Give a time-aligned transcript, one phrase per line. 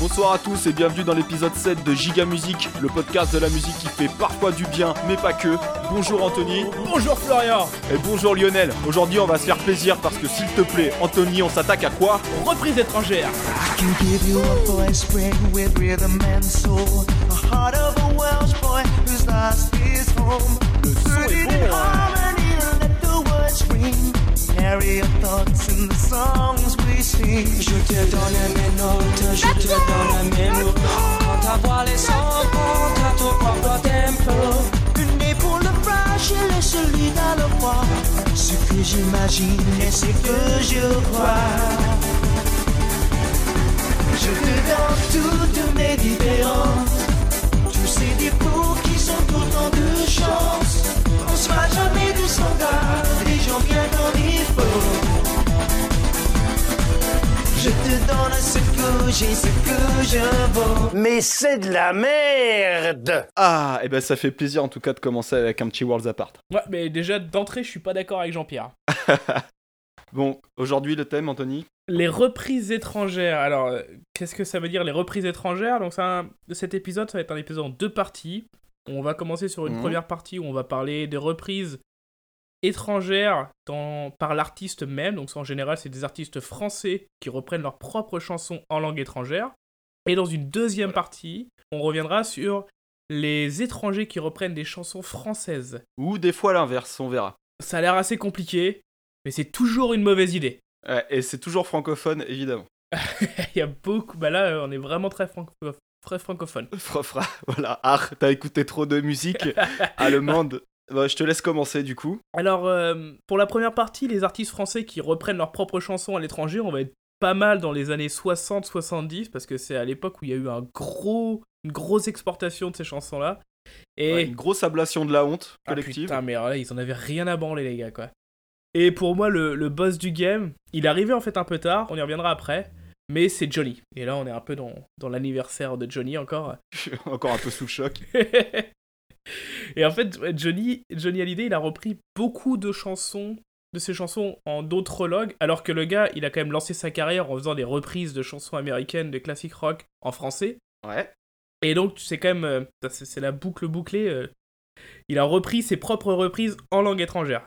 [0.00, 3.50] Bonsoir à tous et bienvenue dans l'épisode 7 de Giga Musique, le podcast de la
[3.50, 5.58] musique qui fait parfois du bien, mais pas que.
[5.90, 6.64] Bonjour Anthony.
[6.86, 7.68] Bonjour Florian.
[7.92, 8.72] Et bonjour Lionel.
[8.88, 11.90] Aujourd'hui, on va se faire plaisir parce que s'il te plaît, Anthony, on s'attaque à
[11.90, 12.18] quoi?
[12.46, 13.28] Reprise étrangère.
[20.82, 22.30] Le son est bon, hein.
[24.56, 27.46] Carry your thoughts in the songs we sing.
[27.60, 30.74] Je te donne mes notes, je te donne mes mots.
[31.20, 34.36] Quand ta voix les s'encontre à ton propre tempo.
[34.98, 37.84] Une épaule fragile et celui à le voir.
[38.34, 41.48] Ce que j'imagine et ce que je crois.
[44.22, 46.98] Je te donne toutes mes différences.
[47.72, 50.72] Tous ces défauts qui sont autant de chance.
[51.32, 53.02] On sera jamais des soldats,
[57.62, 60.96] Je te donne ce que j'ai, ce que je vaux.
[60.96, 65.00] Mais c'est de la merde Ah, et ben ça fait plaisir en tout cas de
[65.00, 66.32] commencer avec un petit Worlds Apart.
[66.52, 68.70] Ouais, mais déjà d'entrée, je suis pas d'accord avec Jean-Pierre.
[70.12, 73.38] Bon, aujourd'hui le thème, Anthony Les reprises étrangères.
[73.38, 73.82] Alors, euh,
[74.12, 75.78] qu'est-ce que ça veut dire les reprises étrangères?
[75.78, 78.48] Donc, c'est un- cet épisode, ça va être un épisode en deux parties.
[78.88, 79.80] On va commencer sur une Mhm.
[79.82, 81.78] première partie où on va parler des reprises
[82.62, 85.14] étrangères dans- par l'artiste même.
[85.16, 89.50] Donc, en général, c'est des artistes français qui reprennent leurs propres chansons en langue étrangère.
[90.06, 92.66] Et dans une deuxième partie, on reviendra sur
[93.10, 95.82] les étrangers qui reprennent des chansons françaises.
[95.98, 97.36] Ou des fois l'inverse, on verra.
[97.62, 98.80] Ça a l'air assez compliqué,
[99.24, 100.60] mais c'est toujours une mauvaise idée.
[100.88, 102.64] Ouais, et c'est toujours francophone, évidemment.
[103.54, 104.16] Il y a beaucoup.
[104.16, 105.52] Bah là, on est vraiment très, franco-
[106.02, 106.68] très francophone.
[106.78, 107.78] Fra, fra, voilà.
[107.82, 109.48] Ah, t'as écouté trop de musique
[109.98, 110.62] allemande.
[110.92, 112.20] Bah, je te laisse commencer du coup.
[112.32, 116.20] Alors, euh, pour la première partie, les artistes français qui reprennent leurs propres chansons à
[116.20, 120.20] l'étranger, on va être pas mal dans les années 60-70, parce que c'est à l'époque
[120.20, 123.40] où il y a eu un gros, une grosse exportation de ces chansons-là.
[123.96, 124.14] Et.
[124.14, 126.04] Ouais, une grosse ablation de la honte Ah, collective.
[126.04, 128.08] putain, mais là, ils en avaient rien à branler, les gars, quoi.
[128.72, 131.58] Et pour moi, le, le boss du game, il est arrivé en fait un peu
[131.58, 132.70] tard, on y reviendra après,
[133.08, 133.82] mais c'est Johnny.
[133.96, 136.56] Et là, on est un peu dans, dans l'anniversaire de Johnny encore.
[137.04, 138.00] Encore un peu sous le choc.
[139.76, 143.36] et en fait, Johnny, Johnny Hallyday, il a repris beaucoup de chansons,
[143.72, 146.74] de ses chansons en d'autres langues, alors que le gars, il a quand même lancé
[146.74, 150.58] sa carrière en faisant des reprises de chansons américaines, de classique rock en français.
[150.86, 151.12] Ouais.
[151.62, 154.08] Et donc, c'est quand même, euh, c'est la boucle bouclée.
[154.08, 154.28] euh,
[155.08, 157.46] il a repris ses propres reprises en langue étrangère.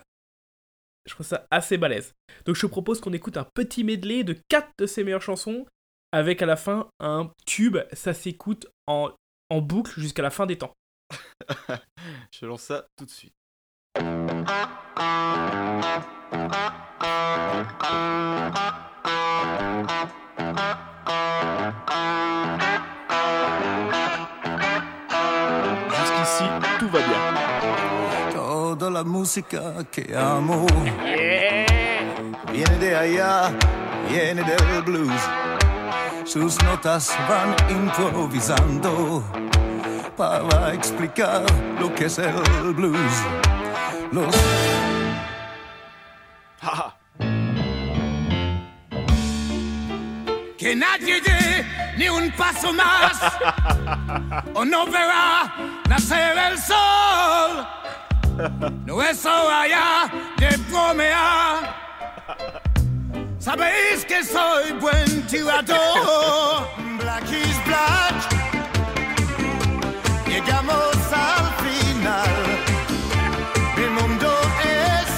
[1.05, 2.13] Je trouve ça assez balèze.
[2.45, 5.65] Donc, je te propose qu'on écoute un petit medley de quatre de ses meilleures chansons,
[6.11, 7.77] avec à la fin un tube.
[7.91, 9.11] Ça s'écoute en,
[9.49, 10.73] en boucle jusqu'à la fin des temps.
[12.31, 13.33] Je lance ça tout de suite.
[25.89, 26.43] Jusqu'ici,
[26.79, 28.33] tout va bien.
[28.33, 30.65] Toda la música que amo
[32.51, 33.51] viene de allá,
[34.09, 35.21] viene del blues.
[36.25, 39.23] Sus notas van improvisando
[40.15, 41.43] para explicar
[41.79, 43.13] lo que es el blues.
[44.11, 44.35] Los
[50.57, 51.65] Que nadie dé
[51.97, 53.19] ni un paso más
[54.53, 55.53] o no verá
[55.89, 57.67] nacer el sol.
[58.85, 61.75] No es hora ya de bromear.
[63.39, 66.67] Sabéis que soy buen tirador.
[66.97, 68.32] Black is black.
[70.33, 72.33] Llegamos al final.
[73.77, 74.29] El mundo
[74.63, 75.09] es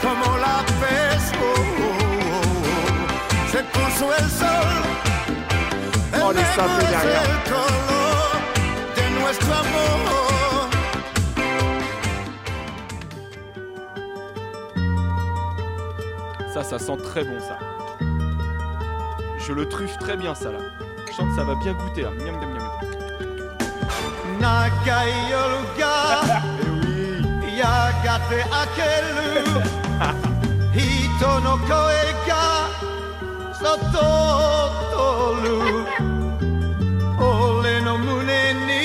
[0.00, 0.56] como la
[1.42, 2.52] oh.
[3.50, 4.76] Se puso el sol.
[6.12, 7.24] El Oh, negro es derrière.
[7.24, 8.30] el color
[8.94, 10.68] de nuestro amor.
[16.52, 17.58] ça, ça sent très bon ça.
[19.38, 20.58] Je le truffe très bien ça là.
[21.08, 22.10] Je sens que ça va bien goûter là.
[22.10, 22.59] Miam, miam, miam.
[24.42, 26.40] Nagayoluga, Eh
[26.80, 27.50] oui.
[27.60, 29.28] yagate akelu.
[30.76, 32.44] Hito no koe ga
[33.60, 35.58] sototoru.
[37.28, 38.84] Ole no mune ni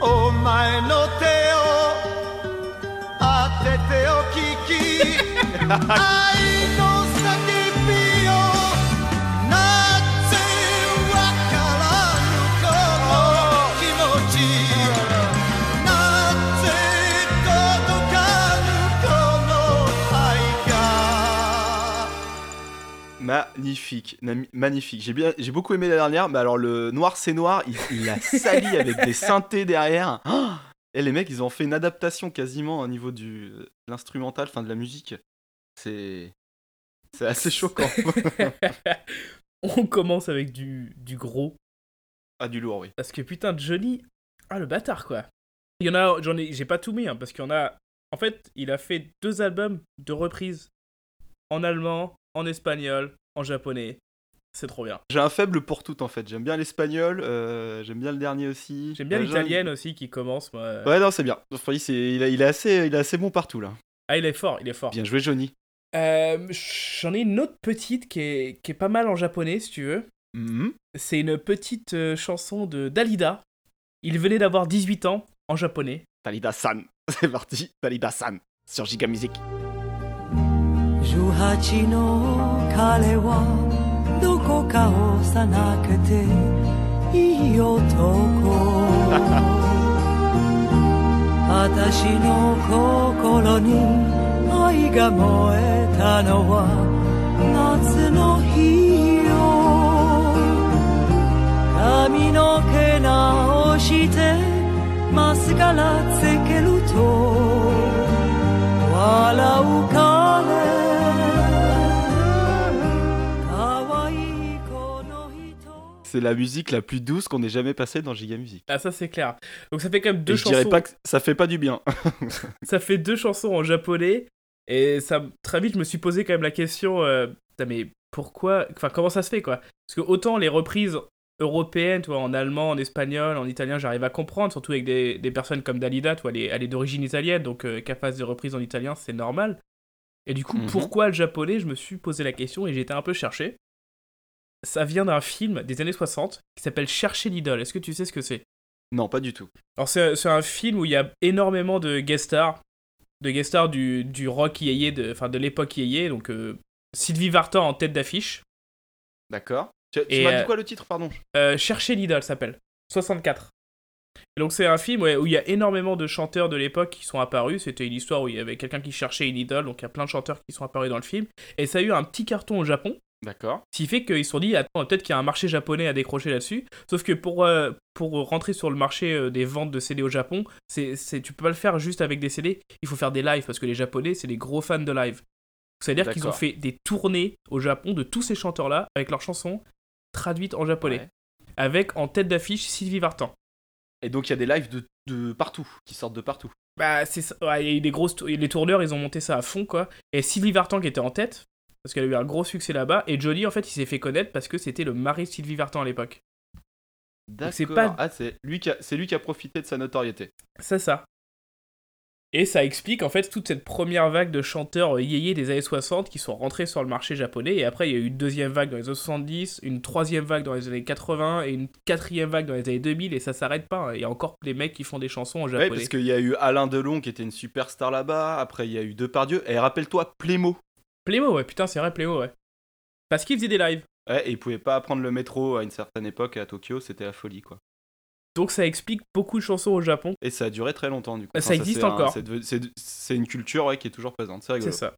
[0.00, 1.36] omae no te
[1.66, 1.70] o
[3.32, 4.84] atete o kiki.
[5.70, 6.46] Ai
[6.78, 6.95] no sakipio
[23.26, 24.18] magnifique,
[24.52, 25.02] magnifique.
[25.02, 28.08] J'ai bien, j'ai beaucoup aimé la dernière, mais alors le noir c'est noir, il, il
[28.08, 30.20] a sali avec des synthés derrière.
[30.24, 30.52] Oh
[30.96, 34.62] et les mecs, ils ont fait une adaptation quasiment au niveau du de l'instrumental, enfin
[34.62, 35.14] de la musique.
[35.74, 36.32] C'est,
[37.12, 37.86] c'est assez choquant.
[39.62, 41.54] On commence avec du, du gros.
[42.38, 42.92] ah du lourd, oui.
[42.96, 44.02] Parce que putain, Johnny.
[44.48, 45.26] Ah, le bâtard, quoi.
[45.80, 46.22] Il y en a.
[46.22, 46.54] J'en ai.
[46.54, 47.76] J'ai pas tout mis, hein, parce qu'il y en a.
[48.10, 50.70] En fait, il a fait deux albums de reprises.
[51.50, 53.98] En allemand, en espagnol, en japonais.
[54.52, 55.00] C'est trop bien.
[55.10, 56.26] J'ai un faible pour tout en fait.
[56.28, 58.94] J'aime bien l'espagnol, euh, j'aime bien le dernier aussi.
[58.94, 60.82] J'aime bien Euh, l'italienne aussi qui commence, moi.
[60.86, 61.38] Ouais, non, c'est bien.
[61.52, 63.72] Enfin, il, a- il est assez, il est assez bon partout là.
[64.08, 64.92] Ah, il est fort, il est fort.
[64.92, 65.52] Bien joué, Johnny.
[65.94, 66.46] Euh,
[67.00, 69.82] J'en ai une autre petite qui est, qui est pas mal en japonais, si tu
[69.84, 70.04] veux.
[70.34, 70.72] Mhm.
[70.96, 73.42] C'est une petite chanson de Dalida.
[74.02, 76.04] Il venait d'avoir 18 ans en japonais.
[76.22, 77.70] Talida-san, c'est parti.
[77.82, 78.38] Talida-san
[78.70, 79.32] sur Giga Music.
[81.16, 83.40] 18の彼は
[84.20, 85.24] どこか幼
[85.82, 86.22] くて
[87.16, 87.96] いい男。
[91.48, 93.80] 私の心に
[94.52, 96.66] 愛が燃えたのは
[97.40, 99.32] 夏の日よ。
[101.78, 104.36] 髪の毛直して
[105.14, 106.94] マスカラつけると
[108.92, 110.65] 笑う彼
[116.16, 118.64] C'est la musique la plus douce qu'on ait jamais passée dans Giga Music.
[118.68, 119.36] Ah, ça c'est clair.
[119.70, 120.70] Donc ça fait quand même deux Et je dirais chansons.
[120.70, 121.80] pas que ça fait pas du bien.
[122.62, 124.26] Ça fait deux chansons en japonais.
[124.68, 127.02] Et ça, très vite, je me suis posé quand même la question.
[127.04, 127.26] euh,
[127.68, 129.58] mais pourquoi Enfin, comment ça se fait quoi?
[129.58, 130.98] Parce que autant les reprises
[131.38, 135.18] européennes, tu vois, en allemand, en espagnol, en italien, j'arrive à comprendre, surtout avec des,
[135.18, 138.24] des personnes comme Dalida, tu vois, elle est, d'origine italienne, donc euh, qu'elle fasse des
[138.24, 139.60] reprises en italien, c'est normal.
[140.26, 140.66] Et du coup, Mhm.
[140.70, 141.60] pourquoi le japonais?
[141.60, 143.56] Je me suis posé la question et j'ai été un peu cherché.
[144.64, 147.60] Ça vient d'un film des années 60 qui s'appelle Chercher l'idole.
[147.60, 148.42] Est-ce que tu sais ce que c'est?
[148.92, 149.48] Non, pas du tout.
[149.76, 152.62] alors c'est un film où il y a énormément de guest stars,
[153.20, 156.58] de guest stars du, du rock yéyé, de, enfin de l'époque yéyé, donc euh,
[156.96, 158.42] Sylvie Vartan en tête d'affiche.
[159.30, 159.70] D'accord.
[159.92, 161.10] Tu, tu m'as euh, dit quoi le titre, pardon?
[161.36, 162.58] Euh, Chercher l'idole s'appelle,
[162.92, 163.50] 64.
[164.36, 166.90] Et donc c'est un film ouais, où il y a énormément de chanteurs de l'époque
[166.90, 169.64] qui sont apparus, c'était une histoire où il y avait quelqu'un qui cherchait une idole,
[169.64, 171.26] donc il y a plein de chanteurs qui sont apparus dans le film,
[171.58, 173.62] et ça a eu un petit carton au Japon, D'accord.
[173.72, 175.86] Ce qui fait qu'ils se sont dit, attends, peut-être qu'il y a un marché japonais
[175.86, 176.66] à décrocher là-dessus.
[176.88, 180.08] Sauf que pour, euh, pour rentrer sur le marché euh, des ventes de CD au
[180.08, 183.12] Japon, c'est, c'est, tu peux pas le faire juste avec des CD, il faut faire
[183.12, 185.22] des lives parce que les Japonais, c'est des gros fans de live.
[185.82, 189.62] C'est-à-dire qu'ils ont fait des tournées au Japon de tous ces chanteurs-là avec leurs chansons
[190.12, 190.98] traduites en japonais.
[191.00, 191.08] Ouais.
[191.58, 193.34] Avec en tête d'affiche Sylvie Vartan.
[194.02, 196.50] Et donc il y a des lives de, de partout, qui sortent de partout.
[196.76, 197.36] Bah, c'est ça.
[197.40, 198.20] Ouais, des grosses.
[198.22, 199.88] Les tourneurs, ils ont monté ça à fond, quoi.
[200.12, 201.46] Et Sylvie Vartan qui était en tête,
[201.86, 203.04] parce qu'elle a eu un gros succès là-bas.
[203.06, 205.54] Et Johnny, en fait, il s'est fait connaître parce que c'était le mari de Sylvie
[205.56, 206.20] Vartan à l'époque.
[207.28, 207.54] D'accord.
[207.54, 208.76] c'est pas- Ah, c'est lui, qui a...
[208.92, 210.30] lui qui a profité de sa notoriété.
[210.60, 211.04] C'est ça.
[212.32, 215.62] Et ça explique en fait toute cette première vague de chanteurs euh, yéyés des années
[215.62, 217.54] 60 qui sont rentrés sur le marché japonais.
[217.54, 220.24] Et après, il y a eu une deuxième vague dans les années 70, une troisième
[220.24, 223.14] vague dans les années 80 et une quatrième vague dans les années 2000.
[223.14, 223.76] Et ça s'arrête pas.
[223.78, 223.94] hein.
[223.94, 225.68] Il y a encore des mecs qui font des chansons en Ouais, japonais.
[225.70, 228.38] parce qu'il y a eu Alain Delon qui était une superstar là-bas.
[228.38, 229.42] Après, il y a eu Depardieu.
[229.50, 230.58] Et rappelle-toi, Plémo.
[231.06, 232.32] Plémo, ouais, putain, c'est vrai, Plémo, ouais.
[233.08, 233.84] Parce qu'il faisait des lives.
[234.10, 237.04] Ouais, et il pouvait pas prendre le métro à une certaine époque à Tokyo, c'était
[237.04, 237.58] la folie quoi.
[238.36, 240.14] Donc ça explique beaucoup de chansons au Japon.
[240.20, 241.40] Et ça a duré très longtemps du coup.
[241.40, 242.14] Ça existe encore.
[242.76, 244.70] c'est une culture ouais, qui est toujours présente, c'est rigolo.
[244.70, 244.94] C'est ça.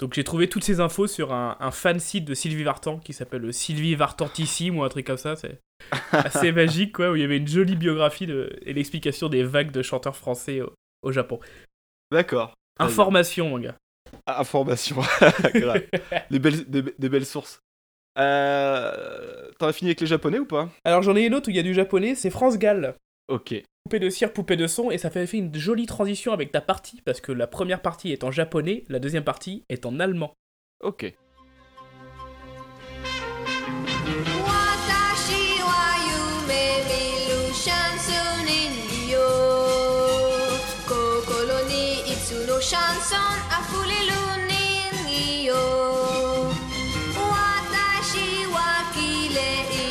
[0.00, 3.12] Donc j'ai trouvé toutes ces infos sur un, un fan site de Sylvie Vartan qui
[3.12, 5.36] s'appelle le Sylvie Vartantissime ou un truc comme ça.
[5.36, 5.60] C'est
[6.12, 9.70] assez magique quoi, où il y avait une jolie biographie de, et l'explication des vagues
[9.70, 11.38] de chanteurs français au, au Japon.
[12.10, 12.54] D'accord.
[12.80, 13.76] Information mon gars.
[14.26, 14.96] Information.
[16.30, 17.62] Des, belles, sources.
[18.18, 20.68] Euh, T'en as fini avec les japonais ou pas?
[20.84, 22.94] Alors j'en ai une autre où il y a du japonais, c'est France Gall.
[23.28, 23.54] Ok.
[23.84, 27.00] Poupée de cire, poupée de son, et ça fait, une jolie transition avec ta partie,
[27.04, 30.34] parce que la première partie est en japonais, la deuxième partie est en allemand.
[30.82, 31.14] Ok.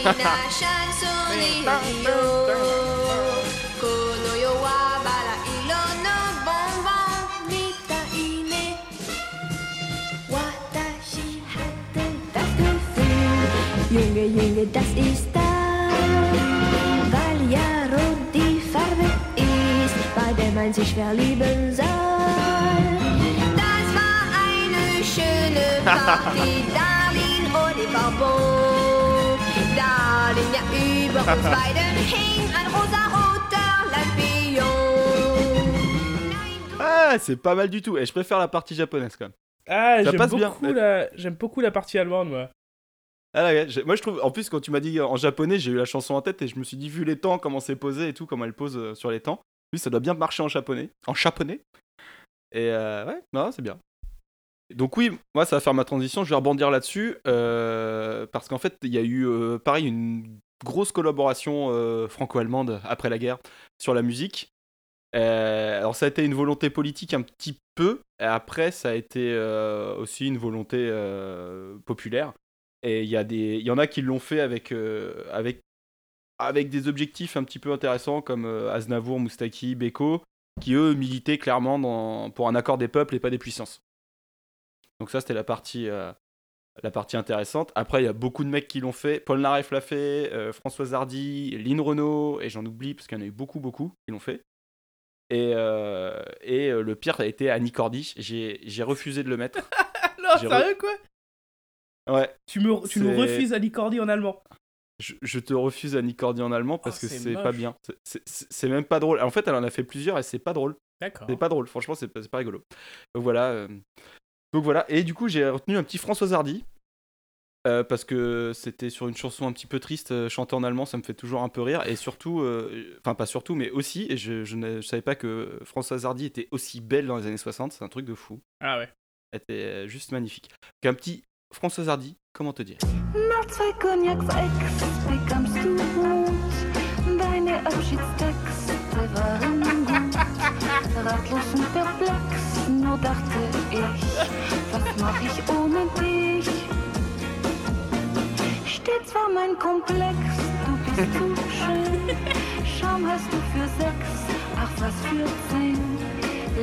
[0.03, 0.11] la
[11.53, 13.49] hatte das Gefühl
[13.91, 15.39] Junge, Junge, das ist da.
[17.11, 21.85] Weil ja rot die Farbe ist Bei der man sich verlieben soll.
[23.61, 28.70] Das war eine schöne Party Darling, ohne Bonbon
[31.11, 34.63] über uns beiden hing ein rosaroter Lampion.
[36.29, 37.97] Nein, du Ah, c'est pas mal du tout.
[37.97, 39.33] Et je préfère la partie japonaise quand même.
[39.67, 40.73] Ah, j'aime beaucoup, bien.
[40.73, 41.15] la...
[41.15, 42.49] j'aime beaucoup la partie allemande, moi.
[43.33, 43.51] Ah,
[43.85, 46.15] moi je trouve, en plus quand tu m'as dit en japonais, j'ai eu la chanson
[46.15, 48.25] en tête et je me suis dit, vu les temps, comment c'est posé et tout,
[48.25, 49.41] comment elle pose euh, sur les temps,
[49.71, 50.89] oui, ça doit bien marcher en japonais.
[51.07, 51.61] En japonais.
[52.51, 53.77] Et euh, ouais, non, c'est bien.
[54.75, 58.57] Donc oui, moi ça va faire ma transition, je vais rebondir là-dessus, euh, parce qu'en
[58.57, 63.39] fait, il y a eu, euh, pareil, une grosse collaboration euh, franco-allemande après la guerre
[63.79, 64.49] sur la musique.
[65.15, 68.93] Euh, alors ça a été une volonté politique un petit peu, et après ça a
[68.93, 70.89] été euh, aussi une volonté
[71.85, 72.33] populaire.
[72.83, 74.71] Et il y, y en a qui l'ont fait avec,
[75.31, 75.61] avec,
[76.39, 80.23] avec des objectifs un petit peu intéressants comme Aznavour, Moustaki, Beko,
[80.59, 83.81] qui eux militaient clairement dans- pour un accord des peuples et pas des puissances.
[84.99, 85.89] Donc ça c'était la partie,
[86.83, 87.71] la partie intéressante.
[87.75, 89.19] Après il y a beaucoup de mecs qui l'ont fait.
[89.19, 93.21] Paul Naref l'a fait, euh, Françoise Hardy, Lynn Renault, et j'en oublie parce qu'il y
[93.21, 94.41] en a eu beaucoup beaucoup qui l'ont fait.
[95.29, 98.13] Et, euh, et euh, le pire ça a été Annie Cordy.
[98.17, 99.59] J'ai refusé de le mettre.
[100.23, 100.93] Non, sérieux, quoi?
[102.09, 102.87] Ouais, Tu, me...
[102.87, 104.43] tu nous refuses Ali Cordy en allemand.
[104.99, 107.75] Je, je te refuse Annie Cordy en allemand parce Oh, que c'est pas bien.
[108.03, 109.19] C'est- même pas drôle.
[109.19, 110.75] En fait, elle en a fait plusieurs et c'est pas drôle.
[111.01, 111.25] D'accord.
[111.27, 111.65] C'est pas drôle.
[111.67, 112.63] Franchement, c'est pas, c'est pas rigolo.
[113.15, 113.67] Donc voilà.
[114.53, 114.85] Donc voilà.
[114.89, 116.63] Et du coup, j'ai retenu un petit François Hardy.
[117.67, 120.85] euh, parce que c'était sur une chanson un petit peu triste, euh, chantée en allemand,
[120.87, 121.85] ça me fait toujours un peu rire.
[121.87, 125.13] Et surtout, euh, enfin pas surtout, mais aussi, et je, je ne je savais pas
[125.15, 128.41] que Françoise Hardy était aussi belle dans les années 60, c'est un truc de fou.
[128.61, 128.89] Ah ouais.
[129.31, 130.49] Elle était euh, juste magnifique.
[130.83, 132.77] Donc, un petit Françoise Hardy, comment te dire?
[142.81, 143.39] Nur dachte
[143.71, 144.01] ich,
[144.71, 146.49] was mach ich ohne dich?
[148.65, 150.17] Stets war mein Komplex,
[150.65, 152.17] du bist zu schön.
[152.65, 154.09] Schaum hast du für sechs,
[154.57, 155.77] ach was für zehn?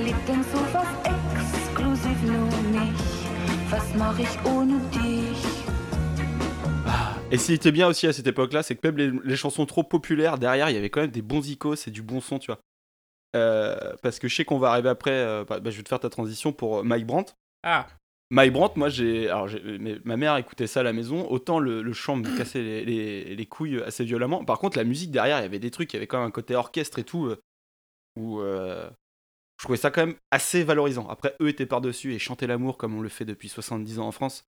[0.05, 3.05] Liegt denn sowas exklusiv nur nicht?
[3.71, 5.69] Was mach ich ohne dich?
[7.31, 9.67] Et ce qui était bien aussi à cette époque-là, c'est que même les, les chansons
[9.67, 12.39] trop populaires, derrière, il y avait quand même des bons icônes et du bon son,
[12.39, 12.59] tu vois.
[13.37, 15.89] Euh, parce que je sais qu'on va arriver après, euh, bah, bah, je vais te
[15.89, 17.35] faire ta transition pour euh, Mike Brandt.
[17.63, 17.87] Ah,
[18.31, 19.29] Mike Brandt, moi, j'ai.
[19.29, 19.49] Alors,
[20.05, 23.37] ma mère écoutait ça à la maison, autant le, le chant me cassait les, les-
[23.37, 24.45] les couilles assez violemment.
[24.45, 26.29] Par contre, la musique derrière, il y avait des trucs, il y avait quand même
[26.29, 27.35] un côté orchestre et tout,
[28.17, 28.41] où.
[28.41, 31.09] je trouvais ça quand même assez valorisant.
[31.09, 34.13] Après, eux étaient par-dessus et chantaient l'amour comme on le fait depuis 70 ans en
[34.13, 34.45] France.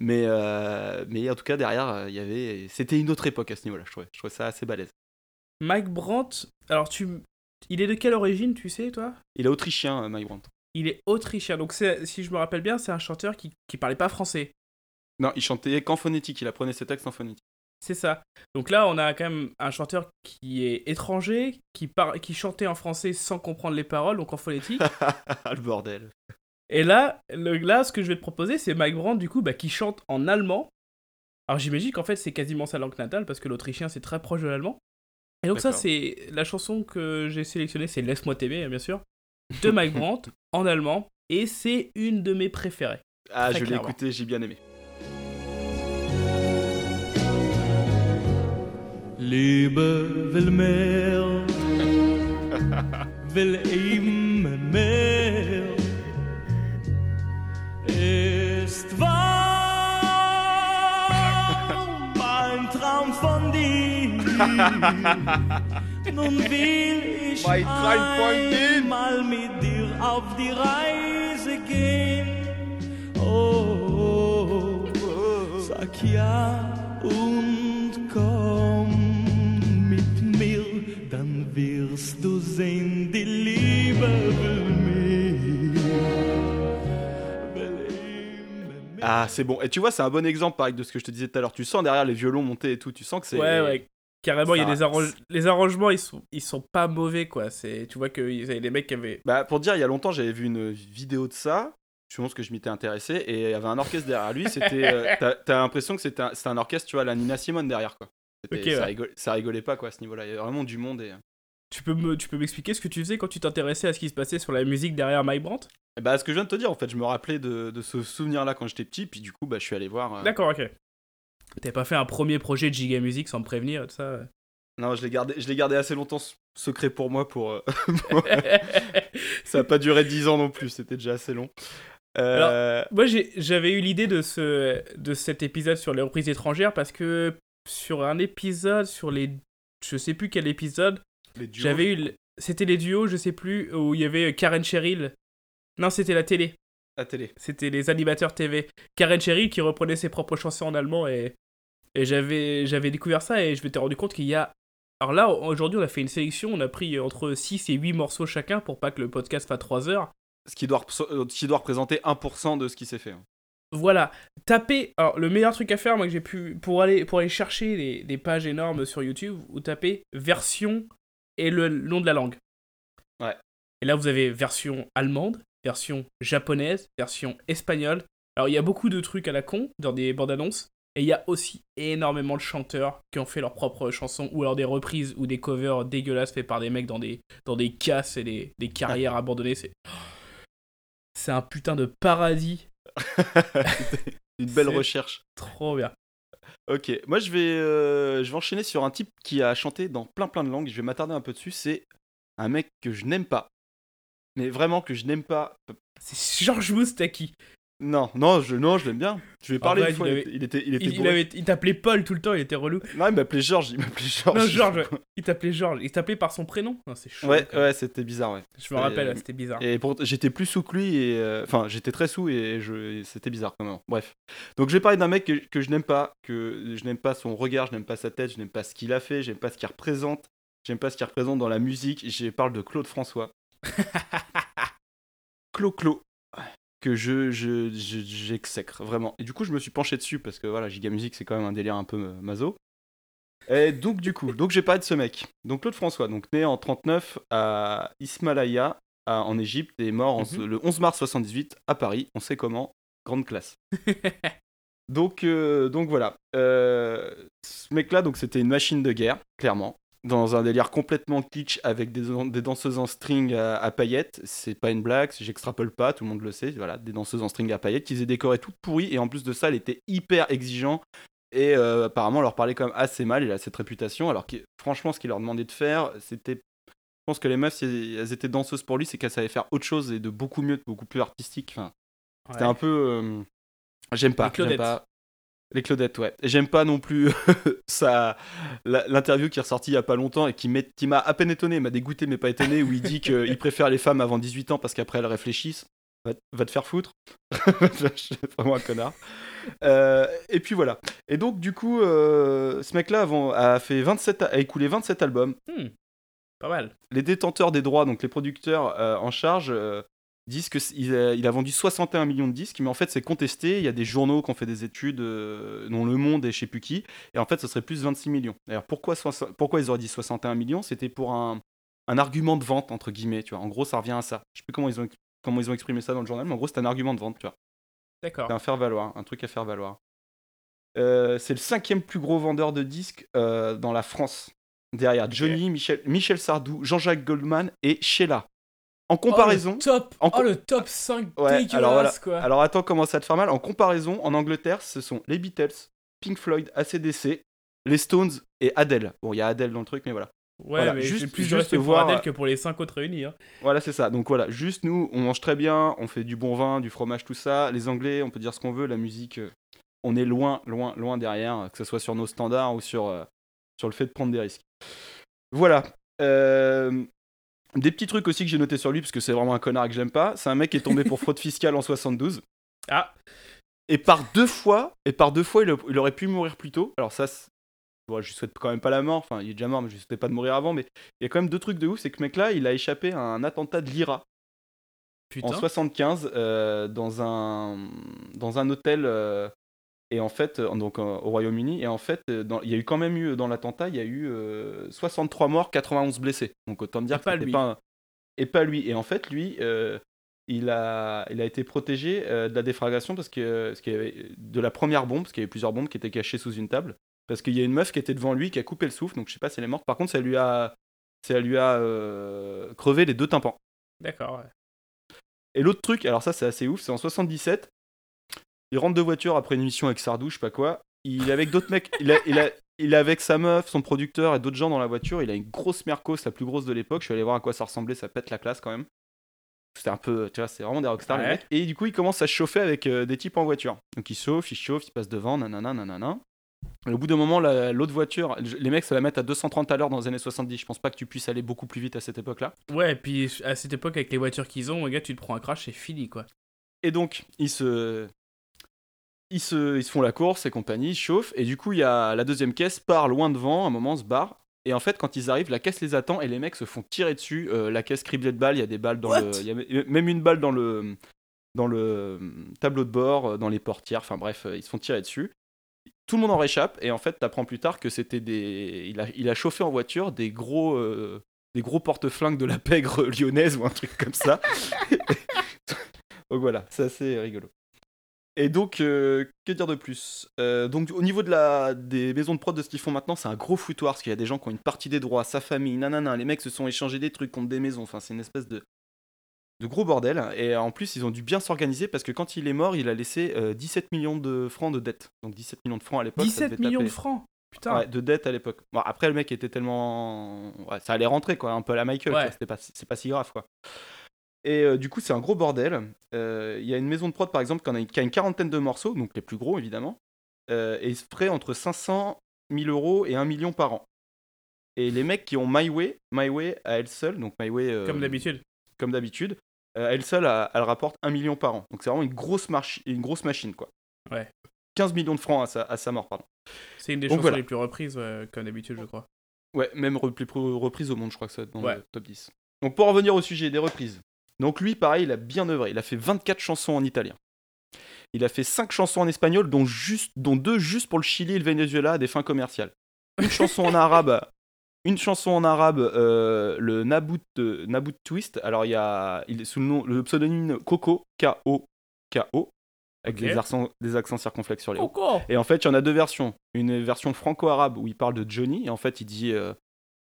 [0.00, 2.66] Mais, euh, mais en tout cas, derrière, il y avait.
[2.68, 4.08] C'était une autre époque à ce niveau-là, je trouvais.
[4.12, 4.90] Je trouvais ça assez balèze.
[5.60, 6.48] Mike Brandt.
[6.68, 7.06] Alors, tu.
[7.70, 9.14] Il est de quelle origine, tu sais, toi?
[9.36, 10.48] Il est autrichien, euh, Mike Brandt.
[10.74, 11.56] Il est autrichien.
[11.56, 14.52] Donc, si je me rappelle bien, c'est un chanteur qui, qui parlait pas français.
[15.20, 17.44] Non, il chantait qu'en phonétique, il apprenait ses textes en phonétique.
[17.80, 18.22] C'est ça.
[18.54, 22.18] Donc là, on a quand même un chanteur qui est étranger, qui, par...
[22.20, 24.80] qui chantait en français sans comprendre les paroles, donc en phonétique.
[25.50, 26.10] le bordel.
[26.70, 29.42] Et là, le, là, ce que je vais te proposer, c'est Mike Brandt, du coup,
[29.42, 30.70] bah, qui chante en allemand.
[31.46, 34.40] Alors j'imagine qu'en fait, c'est quasiment sa langue natale, parce que l'autrichien, c'est très proche
[34.40, 34.78] de l'allemand.
[35.44, 39.00] Et donc ça, c'est la chanson que j'ai sélectionnée, c'est Laisse-moi t'aimer, bien sûr,
[39.62, 43.00] de Mike Brandt, en allemand, et c'est une de mes préférées.
[43.32, 43.88] Ah, je l'ai clairement.
[43.88, 44.56] écouté, j'ai bien aimé.
[49.18, 49.78] Liebe
[50.34, 51.46] will mehr,
[53.34, 55.23] will immer mehr.
[66.14, 72.28] Nun will ich einmal mit dir auf die Reise gehen.
[73.20, 74.84] Oh,
[75.58, 78.90] sag ja und komm
[79.88, 80.64] mit mir,
[81.10, 84.08] dann wirst du sehen, die Liebe
[84.86, 85.04] will.
[89.06, 89.60] Ah, c'est bon.
[89.60, 91.36] Et tu vois, c'est un bon exemple, pareil, de ce que je te disais tout
[91.38, 91.52] à l'heure.
[91.52, 93.38] Tu sens derrière les violons monter et tout, tu sens que c'est.
[93.38, 93.86] Ouais, ouais.
[94.24, 95.14] Carrément, il y a Ça- des arrange...
[95.28, 97.50] les arrangements, ils sont, ils sont pas mauvais, quoi.
[97.50, 99.20] C'est, tu vois qu'il y avait des mecs qui avaient.
[99.26, 101.74] Bah, pour dire, il y a longtemps, j'avais vu une vidéo de ça.
[102.10, 104.48] Je pense que je m'étais intéressé et il y avait un orchestre derrière lui.
[104.48, 105.14] C'était, euh,
[105.44, 108.08] t'as, l'impression que c'était un, orchestre, tu vois, la Nina Simone derrière, quoi.
[108.44, 108.86] C'était- Ok, ça, ouais.
[108.86, 110.24] rigolait, ça rigolait pas, quoi, à ce niveau-là.
[110.24, 111.12] Il y avait vraiment du monde et.
[111.70, 113.98] Tu peux me, tu peux m'expliquer ce que tu faisais quand tu t'intéressais à ce
[113.98, 115.68] qui se passait sur la musique derrière Mike Brandt?
[116.00, 117.82] Bah, ce que je viens de te dire, en fait, je me rappelais de, de
[117.82, 120.14] ce souvenir-là quand j'étais petit, puis du coup, bah, je suis allé voir.
[120.14, 120.70] euh, D'accord, ok.
[121.60, 124.20] T'avais pas fait un premier projet de Giga Music sans me prévenir et tout ça
[124.78, 126.20] Non, je l'ai gardé, je l'ai gardé assez longtemps
[126.56, 127.28] secret pour moi.
[127.28, 127.60] Pour, euh,
[129.44, 131.50] ça a pas duré 10 ans non plus, c'était déjà assez long.
[132.18, 133.06] Euh, Moi,
[133.36, 137.34] j'avais eu l'idée de, ce, de cet épisode sur les reprises étrangères parce que
[137.68, 139.30] sur un épisode, sur les.
[139.84, 141.02] Je sais plus quel épisode,
[141.36, 141.62] les duos.
[141.62, 142.10] j'avais eu.
[142.38, 145.12] C'était les duos, je sais plus, où il y avait Karen Cheryl.
[145.78, 146.54] Non, c'était la télé.
[146.96, 147.32] à télé.
[147.36, 148.68] C'était les animateurs TV.
[148.96, 151.34] Karen Cheryl qui reprenait ses propres chansons en allemand et,
[151.94, 154.52] et j'avais, j'avais découvert ça et je m'étais rendu compte qu'il y a.
[155.00, 157.92] Alors là, aujourd'hui, on a fait une sélection, on a pris entre 6 et 8
[157.92, 160.12] morceaux chacun pour pas que le podcast fasse 3 heures.
[160.46, 163.12] Ce qui doit, euh, ce qui doit représenter 1% de ce qui s'est fait.
[163.12, 163.22] hein.
[163.72, 164.12] Voilà,
[164.46, 164.92] tapez.
[164.96, 166.56] Alors, le meilleur truc à faire, moi, que j'ai pu.
[166.62, 170.86] Pour aller, pour aller chercher des, des pages énormes sur YouTube, vous tapez version
[171.38, 172.36] et le nom de la langue.
[173.20, 173.34] Ouais.
[173.82, 178.04] Et là, vous avez version allemande, version japonaise, version espagnole.
[178.36, 180.70] Alors, il y a beaucoup de trucs à la con dans des bandes annonces.
[180.96, 184.42] Et il y a aussi énormément de chanteurs qui ont fait leurs propres chansons, ou
[184.42, 187.74] alors des reprises ou des covers dégueulasses faits par des mecs dans des, dans des
[187.74, 189.54] casses et des, des carrières abandonnées.
[189.56, 189.72] C'est.
[191.16, 192.68] C'est un putain de paradis.
[194.38, 195.22] Une belle C'est- recherche.
[195.36, 195.92] Trop bien.
[196.68, 200.06] Ok, moi je vais, euh, je vais enchaîner sur un type qui a chanté dans
[200.06, 200.68] plein plein de langues.
[200.68, 201.50] Je vais m'attarder un peu dessus.
[201.50, 201.84] C'est
[202.38, 203.48] un mec que je n'aime pas.
[204.36, 205.56] Mais vraiment que je n'aime pas.
[206.00, 207.32] C'est Georges Moustaki.
[207.86, 209.20] Non, non, je, non, je l'aime bien.
[209.42, 210.08] Je vais parler une fois.
[210.08, 211.08] il Il, avait- il était, il était Il, il bourré.
[211.10, 212.80] avait- il t'appelait Paul tout le temps, il était relou.
[212.96, 213.70] Non, il m'appelait Georges.
[213.72, 214.38] Il m'appelait Georges.
[214.38, 214.82] Non, Georges,
[215.18, 215.80] il t'appelait Georges.
[215.82, 216.78] Il t'appelait par son prénom.
[216.86, 217.26] Non, c'est chaud.
[217.28, 218.42] Ouais, ouais, c'était bizarre, ouais.
[218.58, 219.60] Je me rappelle, Euh, c'était bizarre.
[219.62, 223.02] Et pour- j'étais plus sous que lui, et euh, enfin, j'étais très sous et je,
[223.04, 223.78] c'était bizarre quand même.
[223.86, 224.14] Bref.
[224.56, 227.14] Donc, je vais parler d'un mec que, que je n'aime pas, que je n'aime pas
[227.14, 229.36] son regard, je n'aime pas sa tête, je n'aime pas ce qu'il a fait, j'aime
[229.36, 230.24] pas ce qu'il représente,
[230.66, 232.08] j'aime pas ce qu'il représente dans la musique.
[232.10, 233.30] Je parle de Claude François.
[235.52, 236.00] Clo-Clo.
[236.84, 239.14] Que je, je, je- j'exècre vraiment.
[239.18, 241.34] Et du coup, je me suis penché dessus parce que voilà, Giga Music, c'est quand
[241.34, 242.56] même un délire un peu euh, maso.
[243.48, 245.26] Et donc, du coup, donc j'ai parlé de ce mec.
[245.44, 250.22] Donc, Claude François, donc né en 39 à Ismaïlia, à- en Égypte, et mort en-
[250.38, 250.44] Mhm.
[250.44, 252.08] le 11 mars 78 à Paris.
[252.14, 252.72] On sait comment.
[253.06, 253.54] Grande classe.
[254.90, 256.16] donc, euh, donc voilà.
[256.36, 257.14] Euh,
[257.46, 259.74] ce mec-là, donc c'était une machine de guerre, clairement.
[260.04, 264.20] Dans un délire complètement kitsch avec des, des danseuses en string à, à paillettes.
[264.24, 266.50] C'est pas une blague, j'extrapole pas, tout le monde le sait.
[266.50, 268.92] Voilà, des danseuses en string à paillettes qui faisaient décorer toutes pourries.
[268.92, 270.82] Et en plus de ça, elle était hyper exigeant.
[271.32, 273.24] Et euh, apparemment, on leur parlait quand même assez mal.
[273.24, 274.10] Il a cette réputation.
[274.10, 276.34] Alors que franchement, ce qu'il leur demandait de faire, c'était.
[276.36, 279.46] Je pense que les meufs, si elles étaient danseuses pour lui, c'est qu'elles savaient faire
[279.52, 281.54] autre chose et de beaucoup mieux, de beaucoup plus artistique.
[281.56, 281.72] Enfin,
[282.30, 282.66] c'était un peu.
[282.66, 283.22] euh,
[283.92, 284.24] J'aime pas.
[284.36, 284.84] J'aime pas.
[285.54, 286.14] Les Claudettes, ouais.
[286.22, 287.12] J'aime pas non plus
[287.68, 288.16] ça,
[288.64, 291.60] l'interview qui est ressortie il y a pas longtemps et qui m'a à peine étonné,
[291.60, 294.58] m'a dégoûté mais pas étonné, où il dit qu'il préfère les femmes avant 18 ans
[294.58, 295.66] parce qu'après elles réfléchissent.
[296.04, 296.90] Va, va te faire foutre.
[297.94, 298.92] Suis vraiment un connard.
[299.62, 300.78] Euh, et puis voilà.
[301.08, 305.34] Et donc du coup, euh, ce mec-là a fait 27, a écoulé 27 albums.
[305.48, 305.68] Hmm,
[306.40, 306.76] Pas mal.
[306.90, 309.54] Les détenteurs des droits, donc les producteurs euh, en charge,
[310.26, 313.58] disent qu'il a, il a vendu 61 millions de disques, mais en fait c'est contesté.
[313.58, 316.32] Il y a des journaux qui ont fait des études, euh, dont Le Monde et
[316.32, 316.84] je sais plus qui,
[317.14, 318.34] et en fait ce serait plus 26 millions.
[318.48, 318.94] Alors pourquoi,
[319.36, 320.62] pourquoi ils auraient dit 61 millions?
[320.62, 321.40] C'était pour un,
[321.88, 323.44] un argument de vente, entre guillemets, tu vois.
[323.44, 324.22] En gros, ça revient à ça.
[324.34, 324.88] Je sais plus comment ils ont,
[325.22, 327.00] comment ils ont exprimé ça dans le journal, mais en gros c'est un argument de
[327.00, 327.36] vente, tu vois.
[328.02, 328.26] D'accord.
[328.28, 329.78] C'est un faire valoir, un truc à faire valoir.
[330.76, 334.30] Euh, c'est le cinquième plus gros vendeur de disques euh, dans la France.
[334.72, 338.26] Derrière Johnny, Michel, Michel Sardou, Jean-Jacques Goldman et Sheila.
[338.90, 339.52] En comparaison.
[339.52, 341.92] Oh, le top, en oh, co- le top 5 Ouais, dégueulasse, alors voilà.
[342.02, 342.18] quoi.
[342.20, 343.30] Alors attends, comment ça te fait mal?
[343.30, 345.54] En comparaison, en Angleterre, ce sont les Beatles,
[346.00, 347.22] Pink Floyd, ACDC,
[347.66, 348.92] les Stones et Adele.
[349.02, 350.10] Bon, il y a Adele dans le truc, mais voilà.
[350.42, 352.60] ouais, voilà, mais juste- plus de juste respect pour voir- Adèle que pour les 5
[352.60, 353.04] autres réunis.
[353.04, 353.14] Hein.
[353.40, 353.88] Voilà, c'est ça.
[353.88, 357.04] Donc voilà, juste nous, on mange très bien, on fait du bon vin, du fromage,
[357.04, 357.50] tout ça.
[357.52, 359.30] Les Anglais, on peut dire ce qu'on veut, la musique, euh,
[359.82, 363.04] on est loin, loin, loin derrière, que ce soit sur nos standards ou sur, euh,
[363.58, 364.42] sur le fait de prendre des risques.
[365.32, 365.62] Voilà.
[366.02, 366.84] Euh,
[367.56, 369.68] des petits trucs aussi que j'ai noté sur lui, parce que c'est vraiment un connard
[369.68, 370.16] que j'aime pas.
[370.16, 372.20] C'est un mec qui est tombé pour fraude fiscale en 72.
[372.68, 372.94] Ah,
[373.68, 376.50] Et par deux fois, et par deux fois, il, a- il aurait pu mourir plus
[376.50, 376.72] tôt.
[376.78, 377.06] Alors ça,
[377.88, 378.98] bon, je lui souhaite quand même pas la mort.
[378.98, 380.52] Enfin, il est déjà mort, mais je lui souhaitais pas de mourir avant.
[380.52, 380.66] Mais
[381.00, 382.92] il y a quand même deux trucs de ouf, c'est que mec-là, il a échappé
[382.92, 384.02] à un attentat de l'IRA
[385.10, 385.28] putain.
[385.28, 387.68] en 75 euh, dans un
[388.14, 388.84] dans un hôtel.
[388.84, 389.28] euh,
[389.94, 392.54] et en fait, euh, donc euh, au Royaume-Uni, et en fait, euh, dans- il y
[392.54, 395.98] a eu quand même eu dans l'attentat, il y a eu euh, 63 morts, 91
[396.00, 396.32] blessés.
[396.46, 397.32] Donc autant dire Et que pas lui.
[397.32, 397.58] pas un-
[398.16, 398.68] et pas lui.
[398.68, 399.78] Et en fait, lui, euh,
[400.28, 404.06] il a, il a été protégé euh, de la déflagration parce que, parce y avait
[404.16, 406.48] de la première bombe, parce qu'il y avait plusieurs bombes qui étaient cachées sous une
[406.48, 406.76] table.
[407.06, 408.96] Parce qu'il y a une meuf qui était devant lui qui a coupé le souffle,
[408.96, 409.64] donc je sais pas si elle est morte.
[409.66, 410.54] Par contre, ça lui a,
[411.06, 411.60] ça lui a
[412.56, 413.36] crevé les deux tympans.
[413.80, 414.30] D'accord, ouais.
[415.34, 417.48] Et l'autre truc, alors ça c'est assez ouf, c'est en 77,
[418.52, 420.62] il rentre de voiture après une émission avec Sardou, je sais pas quoi.
[420.84, 423.62] Il est avec d'autres mecs, il, a, il, a, il est avec sa meuf, son
[423.62, 425.02] producteur et d'autres gens dans la voiture.
[425.02, 426.82] Il a une grosse Mercos, la plus grosse de l'époque.
[426.82, 428.66] Je suis allé voir à quoi ça ressemblait, ça pète la classe quand même.
[429.56, 431.26] C'était un peu, tu vois, c'est vraiment des rockstars les mecs.
[431.30, 433.56] Et du coup, ils commencent à se chauffer avec euh, des types en voiture.
[433.76, 435.98] Donc ils chauffent, ils chauffent, ils passent devant, nanana, nanana.
[436.66, 439.50] Et au bout d'un moment, la- l'autre voiture, les mecs se la mettent à 230
[439.52, 440.36] à l'heure dans les années 70.
[440.36, 442.34] Je pense pas que tu puisses aller beaucoup plus vite à cette époque-là.
[442.52, 445.14] Ouais, et puis à cette époque, avec les voitures qu'ils ont, gars, tu te prends
[445.14, 446.04] un crash, c'est fini, quoi.
[446.62, 447.86] Et donc, ils se...
[449.14, 449.56] Ils, se...
[449.56, 451.12] ils se font la course et compagnie, ils chauffent.
[451.16, 453.76] Et du coup, il y a la deuxième caisse part loin devant, à un moment,
[453.76, 454.18] se barre.
[454.44, 456.62] Et en fait, quand ils arrivent, la caisse les attend et les mecs se font
[456.62, 457.30] tirer dessus.
[457.32, 459.00] Euh, la caisse criblée de balles, il y a des balles dans What?
[459.00, 459.22] le.
[459.22, 460.76] Y a même une balle dans le,
[461.34, 461.98] dans le euh,
[462.40, 463.80] tableau de bord, euh, dans les portières.
[463.80, 465.12] Enfin bref, ils se font tirer dessus.
[465.86, 466.58] Tout le monde en réchappe.
[466.60, 468.66] Et en fait, t'apprends plus tard que c'était des.
[468.68, 470.56] Il a, il a chauffé en voiture des gros.
[470.56, 471.02] euh,
[471.34, 474.20] Des gros porte-flingues de la pègre lyonnaise ou un truc comme ça.
[476.10, 477.28] donc voilà, c'est assez rigolo.
[478.16, 480.08] Et donc, euh, que dire de plus?
[480.20, 482.94] Euh, Donc, au niveau de la, des maisons de prod de ce qu'ils font maintenant,
[482.94, 484.78] c'est un gros foutoir parce qu'il y a des gens qui ont une partie des
[484.80, 485.96] droits, sa famille, nanana.
[485.96, 487.62] Les mecs se sont échangés des trucs contre des maisons.
[487.62, 488.42] Enfin, c'est une espèce de,
[489.40, 490.00] de gros bordel.
[490.16, 492.68] Et en plus, ils ont dû bien s'organiser parce que quand il est mort, il
[492.68, 494.90] a laissé euh, 17 millions de francs de dette.
[495.02, 496.04] Donc, 17 millions de francs à l'époque.
[496.06, 498.42] ça 17 devait millions de francs Putain Ouais, de dette à l'époque.
[498.52, 500.32] Bon, après, le mec était tellement.
[500.48, 501.92] Ouais, ça allait rentrer, quoi, un peu à la Michael.
[501.92, 502.10] Ouais.
[502.12, 503.26] C'était pas, c'est pas si grave, quoi.
[504.24, 505.72] Et euh, du coup, c'est un gros bordel.
[505.94, 507.78] Euh, Il y a une maison de prod, par exemple, qui, en a, une- qui
[507.78, 509.78] a une quarantaine de morceaux, donc les plus gros, évidemment.
[510.30, 511.98] Euh, et ils se feraient entre 500
[512.30, 513.64] 000 euros et 1 million par an.
[514.56, 517.50] Et les mecs qui ont My Way, My Way à elle seule, donc My Way.
[517.50, 518.22] euh, Comme d'habitude.
[518.56, 519.16] Comme d'habitude,
[519.54, 521.44] elle seule, elle, elle rapporte 1 million par an.
[521.50, 522.28] Donc c'est vraiment une grosse,
[522.64, 523.50] une grosse machine, quoi.
[523.90, 524.08] Ouais.
[524.54, 526.04] 15 millions de francs à sa, à sa mort, pardon.
[526.58, 527.16] C'est une des Donc chansons voilà.
[527.18, 527.78] les plus reprises,
[528.12, 528.86] comme d'habitude, je crois.
[529.34, 531.56] Ouais, même plus reprise au monde, je crois que c'est dans Ouais.
[531.56, 532.10] le top 10.
[532.40, 533.80] Donc pour revenir au sujet des reprises.
[534.20, 535.50] Donc lui, pareil, il a bien œuvré.
[535.50, 536.94] Il a fait 24 chansons en italien.
[537.92, 541.14] Il a fait 5 chansons en espagnol, dont, juste, dont deux juste pour le Chili
[541.14, 542.52] et le Venezuela à des fins commerciales.
[543.00, 544.00] Une chanson en arabe.
[544.66, 547.46] Une chanson en arabe, euh, le Nabout, euh,
[547.84, 548.18] Twist.
[548.24, 552.30] Alors il y a, il est sous le nom, le pseudonyme Coco, K-O-K-O,
[552.82, 554.60] avec des, accents, des accents circonflexes sur les
[555.10, 556.14] Et en fait, il y en a deux versions.
[556.32, 559.12] Une version franco-arabe où il parle de Johnny, et en fait, il dit.
[559.12, 559.34] euh,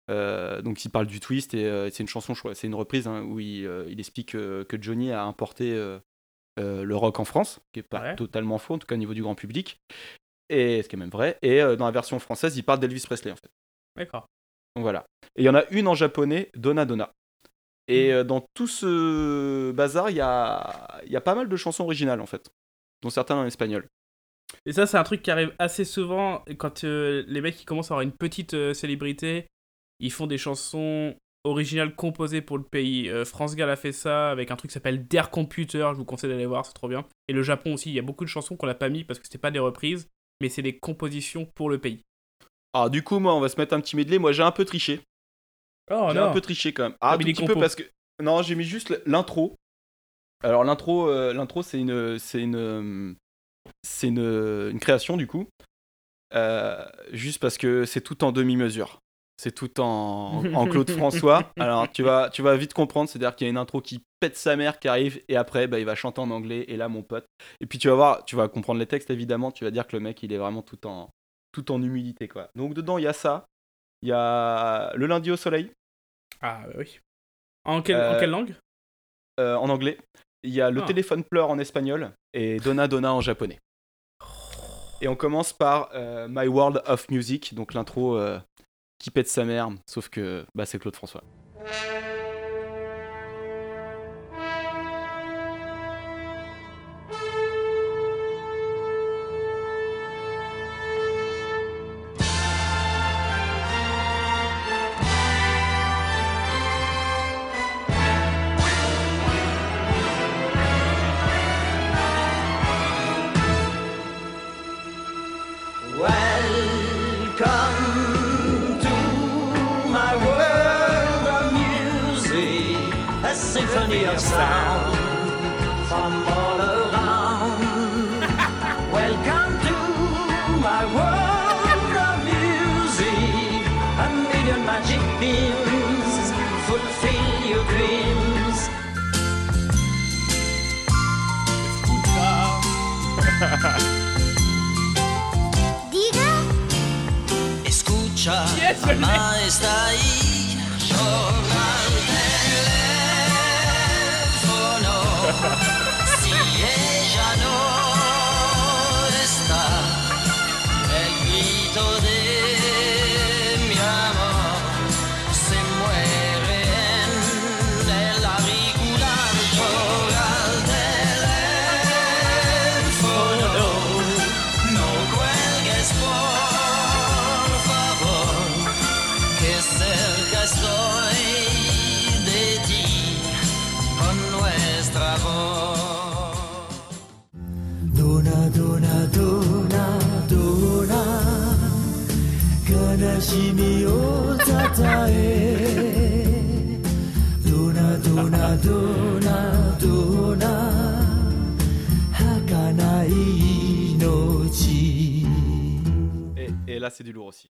[0.10, 3.22] euh, donc, il parle du twist, et euh, c'est une chanson, c'est une reprise hein,
[3.24, 5.74] où il, euh, il explique que Johnny a importé
[6.58, 8.16] le rock en France, qui est pas Ouais.
[8.16, 9.80] totalement faux, en tout cas au niveau du grand public,
[10.50, 11.38] et ce qui est même vrai.
[11.42, 13.52] Et dans la version française, il parle d'Elvis Presley, en fait.
[13.96, 14.28] D'accord.
[14.76, 15.06] Donc voilà.
[15.36, 17.12] Et il y en a une en japonais, Donna Donna.
[17.88, 21.56] Et euh, dans tout ce bazar, il y a, il y a pas mal de
[21.58, 22.50] chansons originales, en fait,
[23.02, 23.88] dont certaines en espagnol.
[24.66, 27.92] Et ça, c'est un truc qui arrive assez souvent quand euh, les mecs qui commencent
[27.92, 29.48] à avoir une petite euh, célébrité.
[30.04, 33.10] Ils font des chansons originales composées pour le pays.
[33.10, 35.90] Euh, France Gall a fait ça avec un truc qui s'appelle Dare Computer.
[35.94, 37.06] Je vous conseille d'aller voir, c'est trop bien.
[37.30, 39.18] Et le Japon aussi, il y a beaucoup de chansons qu'on n'a pas mis parce
[39.18, 40.10] que c'était pas des reprises,
[40.42, 42.02] mais c'est des compositions pour le pays.
[42.74, 44.20] Alors du coup, moi, on va se mettre un petit medley.
[44.20, 45.00] Moi, j'ai un peu triché.
[45.90, 46.96] Oh j'ai un peu triché quand même.
[47.00, 47.84] Ah, un petit peu parce que
[48.22, 49.56] non, j'ai mis juste l'intro.
[50.44, 53.16] Alors l'intro, euh, l'intro, c'est une, c'est une,
[53.84, 55.48] c'est une, une création du coup.
[56.36, 59.00] Euh, juste parce que c'est tout en demi-mesure.
[59.44, 61.52] C'est tout en, en Claude François.
[61.60, 63.10] Alors tu vas, tu vas vite comprendre.
[63.10, 65.80] C'est-à-dire qu'il y a une intro qui pète sa mère qui arrive et après, bah,
[65.80, 66.64] il va chanter en anglais.
[66.70, 67.26] Et là, mon pote.
[67.60, 69.52] Et puis tu vas voir, tu vas comprendre les textes évidemment.
[69.52, 71.10] Tu vas dire que le mec, il est vraiment tout en,
[71.52, 72.48] tout en humilité quoi.
[72.56, 73.46] Donc dedans, il y a ça.
[74.02, 75.72] Il y a le lundi au soleil.
[76.42, 77.00] Ah bah oui.
[77.66, 78.56] En, quelle- en Euh, quelle langue?
[79.40, 79.98] euh, en anglais.
[80.44, 80.86] Il y a le Ah.
[80.86, 83.60] téléphone pleure en espagnol et Donna Donna en japonais.
[85.02, 88.16] Et on commence par euh, My World of Music, donc l'intro
[89.04, 91.22] qui pète sa mère, sauf que bah, c'est Claude François.
[123.94, 124.96] Symphony of sound
[125.88, 127.62] from all around.
[128.92, 129.76] Welcome to
[130.68, 133.62] my world of music,
[134.00, 136.32] a million magic beams
[136.68, 138.70] fulfill your dreams.
[147.66, 148.46] Escucha,
[148.86, 150.23] mamá está ahí,
[193.33, 196.79] 悲しみをたえ
[197.45, 198.71] どなどなど
[199.21, 200.47] などな
[202.13, 205.27] 儚い命
[206.37, 207.51] Et, et là, c'est du lourd aussi.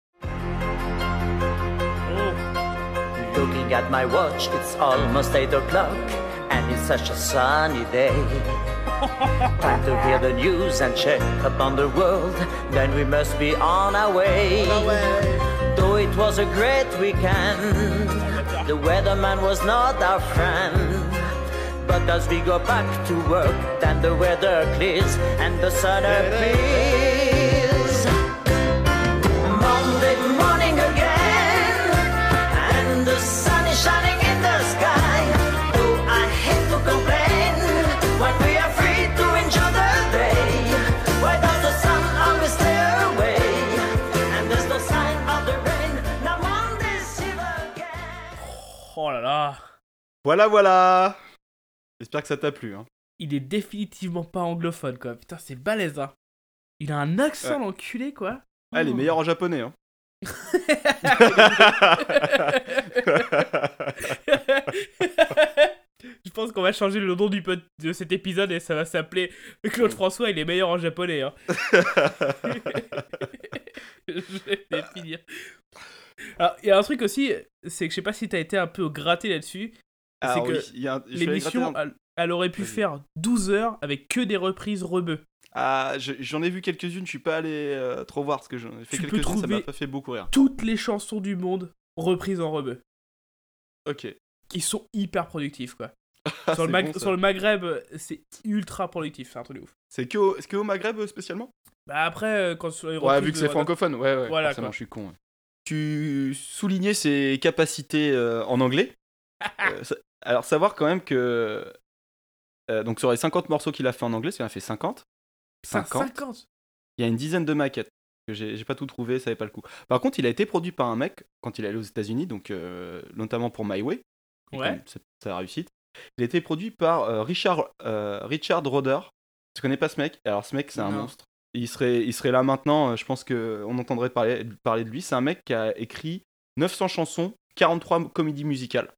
[3.35, 5.95] Looking at my watch, it's almost 8 o'clock,
[6.49, 8.11] and it's such a sunny day.
[9.61, 12.35] Time to hear the news and check upon the world,
[12.71, 14.65] then we must be on our way.
[16.02, 17.60] It was a great weekend,
[18.66, 20.76] the weatherman was not our friend.
[21.86, 26.91] But as we go back to work, then the weather clears and the sun appears.
[49.04, 49.58] Oh là là.
[50.24, 51.18] Voilà, voilà
[51.98, 52.76] J'espère que ça t'a plu.
[52.76, 52.86] Hein.
[53.18, 55.16] Il est définitivement pas anglophone, quoi.
[55.16, 56.12] Putain, c'est balèze, hein.
[56.78, 57.64] Il a un accent, Ouais.
[57.64, 58.42] l'enculé, quoi.
[58.72, 59.62] Ah, les meilleurs en japonais.
[59.62, 59.72] Hein.
[66.24, 67.42] Je pense qu'on va changer le nom du
[67.80, 69.32] de cet épisode et ça va s'appeler
[69.64, 71.22] Claude François, il est meilleur en japonais.
[71.22, 71.34] Hein.
[74.06, 74.20] je
[74.70, 75.18] vais finir.
[76.38, 77.32] Alors, il y a un truc aussi,
[77.66, 79.72] c'est que je sais pas si t'as été un peu gratté là-dessus.
[80.20, 80.48] Ah c'est oui,
[80.82, 85.20] que un- l'émission, un- elle, aurait pu faire 12 heures avec que des reprises rebeux.
[85.52, 88.56] Ah, je- j'en ai vu quelques-unes, je suis pas allé euh, trop voir parce que
[88.58, 90.28] j'en ai fait quelques-unes, ça m'a pas fait beaucoup rire.
[90.30, 92.80] Toutes les chansons du monde reprises en rebeux.
[93.88, 94.06] Ok.
[94.54, 95.92] Ils sont hyper productifs, quoi.
[96.46, 97.64] Ah, sur, le bon, sur le Maghreb,
[97.96, 99.74] c'est ultra productif, c'est un truc de ouf.
[99.88, 101.50] C'est que, au- que au Maghreb euh, spécialement?
[101.88, 104.28] Bah après, euh, quand sur les Ouais, vu que c'est francophone, ouais, ouais.
[104.28, 104.72] Voilà, forcément, quoi.
[104.72, 105.08] je suis con.
[105.08, 105.14] ouais.
[105.64, 108.92] Tu soulignais ses capacités euh, en anglais.
[109.60, 111.72] Euh, ça- alors, savoir quand même que.
[112.70, 114.50] euh, donc, sur les 50 morceaux qu'il a fait en anglais, parce qu'il en a
[114.50, 115.02] fait 50.
[115.62, 116.16] Putain, 50.
[116.16, 116.48] 50
[116.98, 117.88] Il y a une dizaine de maquettes.
[118.28, 119.62] que J'ai pas tout trouvé, ça avait pas le coup.
[119.88, 122.28] Par contre, il a été produit par un mec quand il est allé aux États-Unis,
[122.28, 122.52] donc
[123.14, 124.00] notamment pour My Way.
[124.52, 124.80] Ouais.
[125.24, 125.68] sa réussite.
[126.18, 129.00] Il a été produit par Richard, Richard Roder.
[129.54, 130.20] Tu connais pas ce mec?
[130.24, 131.02] Alors, ce mec, c'est un Non.
[131.02, 131.24] monstre.
[131.54, 135.02] Il serait, il serait là maintenant, euh, je pense qu'on entendrait parler, parler de lui.
[135.02, 136.22] C'est un mec qui a écrit
[136.56, 138.90] 900 chansons, 43 comédies musicales.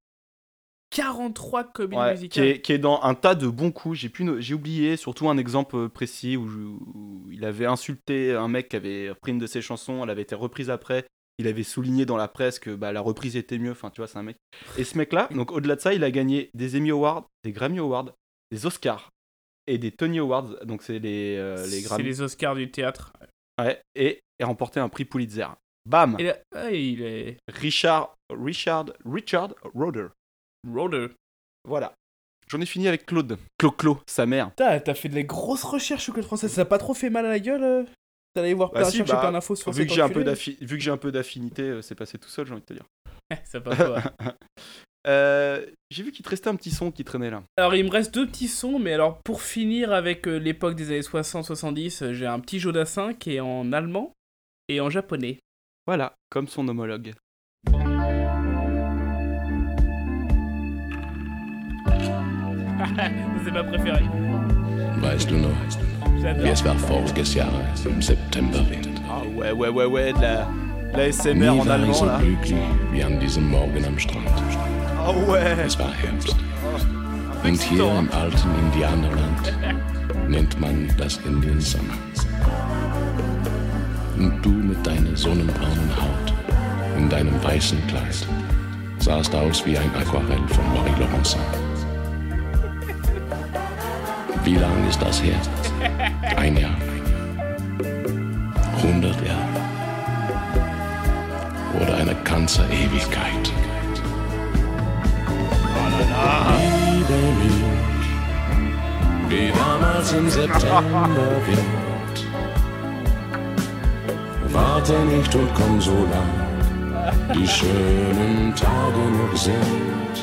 [0.91, 2.45] 43 comédies Ouais, qui, musicales.
[2.47, 3.99] est, qui est dans un tas de bons coups.
[3.99, 8.33] J'ai, pu no- j'ai oublié surtout un exemple précis où, je- où il avait insulté
[8.33, 11.05] un mec qui avait repris une de ses chansons, elle avait été reprise après.
[11.39, 13.73] Il avait souligné dans la presse que bah, la reprise était mieux.
[13.73, 14.37] Enfin, tu vois, c'est un mec.
[14.79, 17.81] Et ce mec-là, donc au-delà de ça, il a gagné des Emmy Awards, des Grammy
[17.81, 18.13] Awards,
[18.53, 19.11] des Oscars
[19.67, 20.65] et des Tony Awards.
[20.65, 23.13] Donc c'est les, euh, les C'est les Oscars du théâtre.
[23.61, 25.47] Ouais, et, et remporté un prix Pulitzer.
[25.87, 27.37] Bam Et là, il est.
[27.49, 30.09] Richard, Richard, Richard Roder.
[30.67, 31.09] Roder.
[31.69, 31.93] Voilà.
[32.49, 33.39] J'en ai fini avec Claude.
[33.59, 34.51] Clo-Clo, sa mère.
[34.57, 36.49] T'as fait des grosses recherches sur Code Français.
[36.49, 37.85] Ça t'a pas trop fait mal à la gueule euh
[38.35, 40.25] T'allais voir Bah plein- si, bah, plein d'infos sur vu que j'ai un peu
[40.61, 42.73] vu que j'ai un peu d'affinité, euh, c'est passé tout seul, j'ai envie de te
[42.75, 42.85] dire.
[43.45, 44.03] Ça va pas.
[45.07, 47.43] Euh, j'ai vu qu'il te restait un petit son qui traînait là.
[47.59, 50.89] Alors, il me reste deux petits sons, mais alors pour finir avec euh, l'époque des
[50.89, 54.15] années 60-70, euh, j'ai un petit Jodassin qui est en allemand
[54.69, 55.41] et en japonais.
[55.87, 57.13] Voilà, comme son homologue.
[63.45, 64.05] C'est ma préférée.
[65.03, 65.51] Weißt du noch,
[66.43, 67.53] wie es war voriges Jahr
[67.85, 69.01] im Septemberwind?
[69.09, 70.49] Ah ouais, ouais, ouais, ouais, de la,
[70.93, 72.19] de la SMR Nie en war ich allemand so là.
[72.19, 72.55] glücklich
[72.93, 74.27] wie an diesem Morgen am Strand.
[75.07, 76.35] Es war Herbst.
[77.43, 79.53] Und hier im alten Indianerland
[80.29, 81.93] nennt man das Indian Summer.
[84.17, 86.33] Und du mit deiner sonnenbraunen Haut
[86.97, 88.27] in deinem weißen Kleid
[88.99, 91.41] sahst aus wie ein Aquarell von Marie Laurencin.
[94.43, 95.37] Wie lang ist das her?
[96.37, 96.77] Ein Jahr?
[98.83, 99.65] Hundert Jahre?
[101.83, 103.53] Oder eine ganze Ewigkeit?
[106.15, 108.09] Liebe mich,
[109.29, 112.17] wie damals im September wird.
[114.53, 116.33] Warte nicht und komm so lang,
[117.35, 120.15] die schönen Tage noch sind.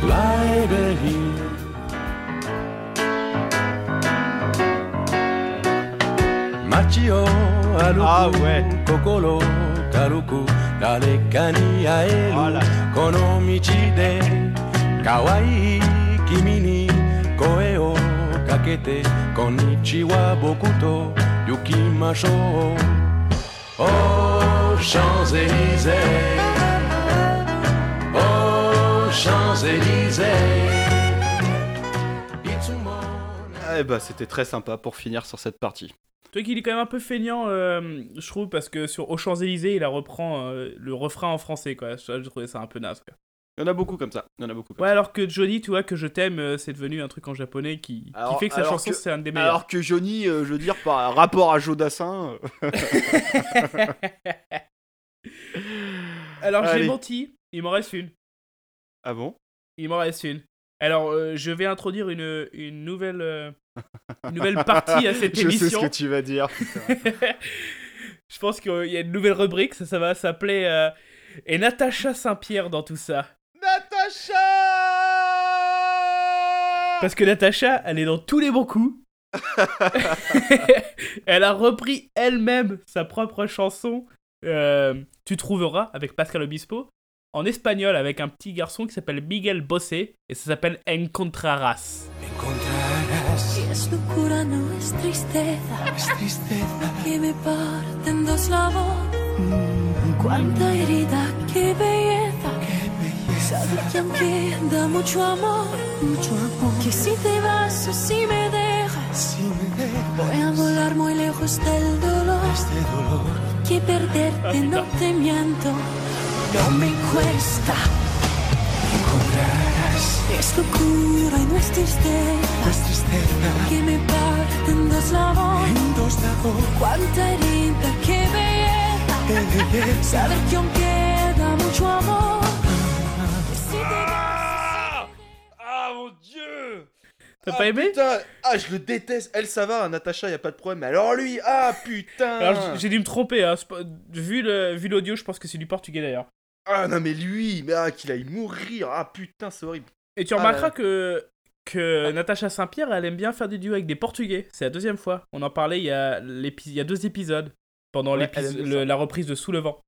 [0.00, 1.50] Bleibe hier.
[6.70, 7.24] Machio,
[7.78, 8.64] aluku, Ah ouais.
[8.86, 9.38] kokoro,
[9.92, 10.44] karuku,
[10.80, 12.60] dare ka ni aeru,
[12.94, 14.10] kono michi de,
[15.04, 15.80] kawaii
[16.28, 16.78] kimi ni
[17.38, 17.94] koe o
[18.48, 19.02] kakete,
[19.36, 20.94] konnichiwa boku to
[21.48, 22.76] yukimashou.
[23.80, 25.90] aux Champs-Élysées,
[28.14, 30.24] aux Champs-Élysées.
[33.78, 35.94] Eh bah, c'était très sympa pour finir sur cette partie.
[36.32, 39.16] Vois qu'il est quand même un peu feignant, euh, je trouve, parce que sur Aux
[39.16, 41.96] Champs-Élysées, il a reprend euh, le refrain en français, quoi.
[41.96, 43.16] Je, je trouvais ça un peu naze, quoi.
[43.60, 44.24] Il y en a beaucoup comme ça.
[44.38, 44.72] Il y en a beaucoup.
[44.72, 47.28] Comme Ouais, alors que Johnny, tu vois, que je t'aime, euh, c'est devenu un truc
[47.28, 49.50] en japonais qui, fait que sa chanson, c'est un des meilleurs.
[49.50, 52.38] Alors que Johnny, euh, je veux dire, par rapport à Jodassin.
[56.40, 58.08] Alors, j'ai menti, il m'en reste une.
[59.02, 59.34] Ah bon?
[59.76, 60.42] Il m'en reste une.
[60.80, 63.54] Alors, je vais introduire une, une nouvelle,
[64.24, 65.68] une nouvelle partie à cette Je émission.
[65.68, 66.48] sais ce que tu vas dire.
[68.28, 70.90] Je pense qu'il y a une nouvelle rubrique, ça, ça va s'appeler euh,
[71.46, 73.26] Et Natacha Saint-Pierre dans tout ça.
[73.60, 74.34] Natacha
[77.00, 78.96] Parce que Natacha, elle est dans tous les bons coups.
[81.26, 84.06] elle a repris elle-même sa propre chanson
[84.44, 86.88] euh, Tu trouveras avec Pascal Obispo
[87.32, 91.76] en espagnol avec un petit garçon qui s'appelle Miguel Bosé et ça s'appelle Encontrarás.
[91.76, 92.08] Si
[93.70, 95.76] es locura, no es tristeza.
[95.96, 96.86] Es tristeza.
[97.04, 99.10] Que me parte en dos la voz.
[100.22, 102.50] Cuánta herida, qué belleza.
[103.48, 105.66] Saber que aunque da mucho amor,
[106.02, 106.74] mucho amor.
[106.82, 109.36] Que si te vas o si me dejas,
[110.16, 112.40] voy a volar muy lejos del dolor.
[113.66, 115.70] Que perderte no te miento,
[116.54, 117.74] no me cuesta.
[120.00, 120.38] Encontrarás.
[120.38, 122.64] Es locura y no es tristeza.
[122.64, 123.68] No es tristeza.
[123.68, 125.68] Que me parte en dos la voz.
[125.68, 126.64] En dos la voz.
[126.78, 130.02] Cuánta herida, qué belleza.
[130.02, 132.40] Saber que aún queda mucho amor.
[133.48, 135.08] Que si te vas.
[135.58, 136.88] Ah mon dieu
[137.42, 138.18] T'as Ah, pas aimé putain.
[138.42, 139.30] Ah, je le déteste.
[139.34, 140.80] Elle, ça va, Natacha, y a pas de problème.
[140.80, 143.54] Mais alors lui, ah putain Alors j'ai dû me tromper, hein.
[144.12, 144.42] vu
[144.88, 146.26] l'audio, je pense que c'est du portugais d'ailleurs.
[146.66, 148.88] Ah non, mais lui, mais ah, qu'il aille mourir.
[148.90, 149.86] Ah putain, c'est horrible.
[150.16, 151.26] Et tu Ah remarqueras que,
[151.64, 154.48] que Natacha Saint-Pierre, elle aime bien faire des duos avec des Portugais.
[154.52, 155.24] C'est la deuxième fois.
[155.32, 157.52] On en parlait il y a, il y a deux épisodes.
[157.92, 159.80] Pendant Ouais, le- la reprise de Sous le vent.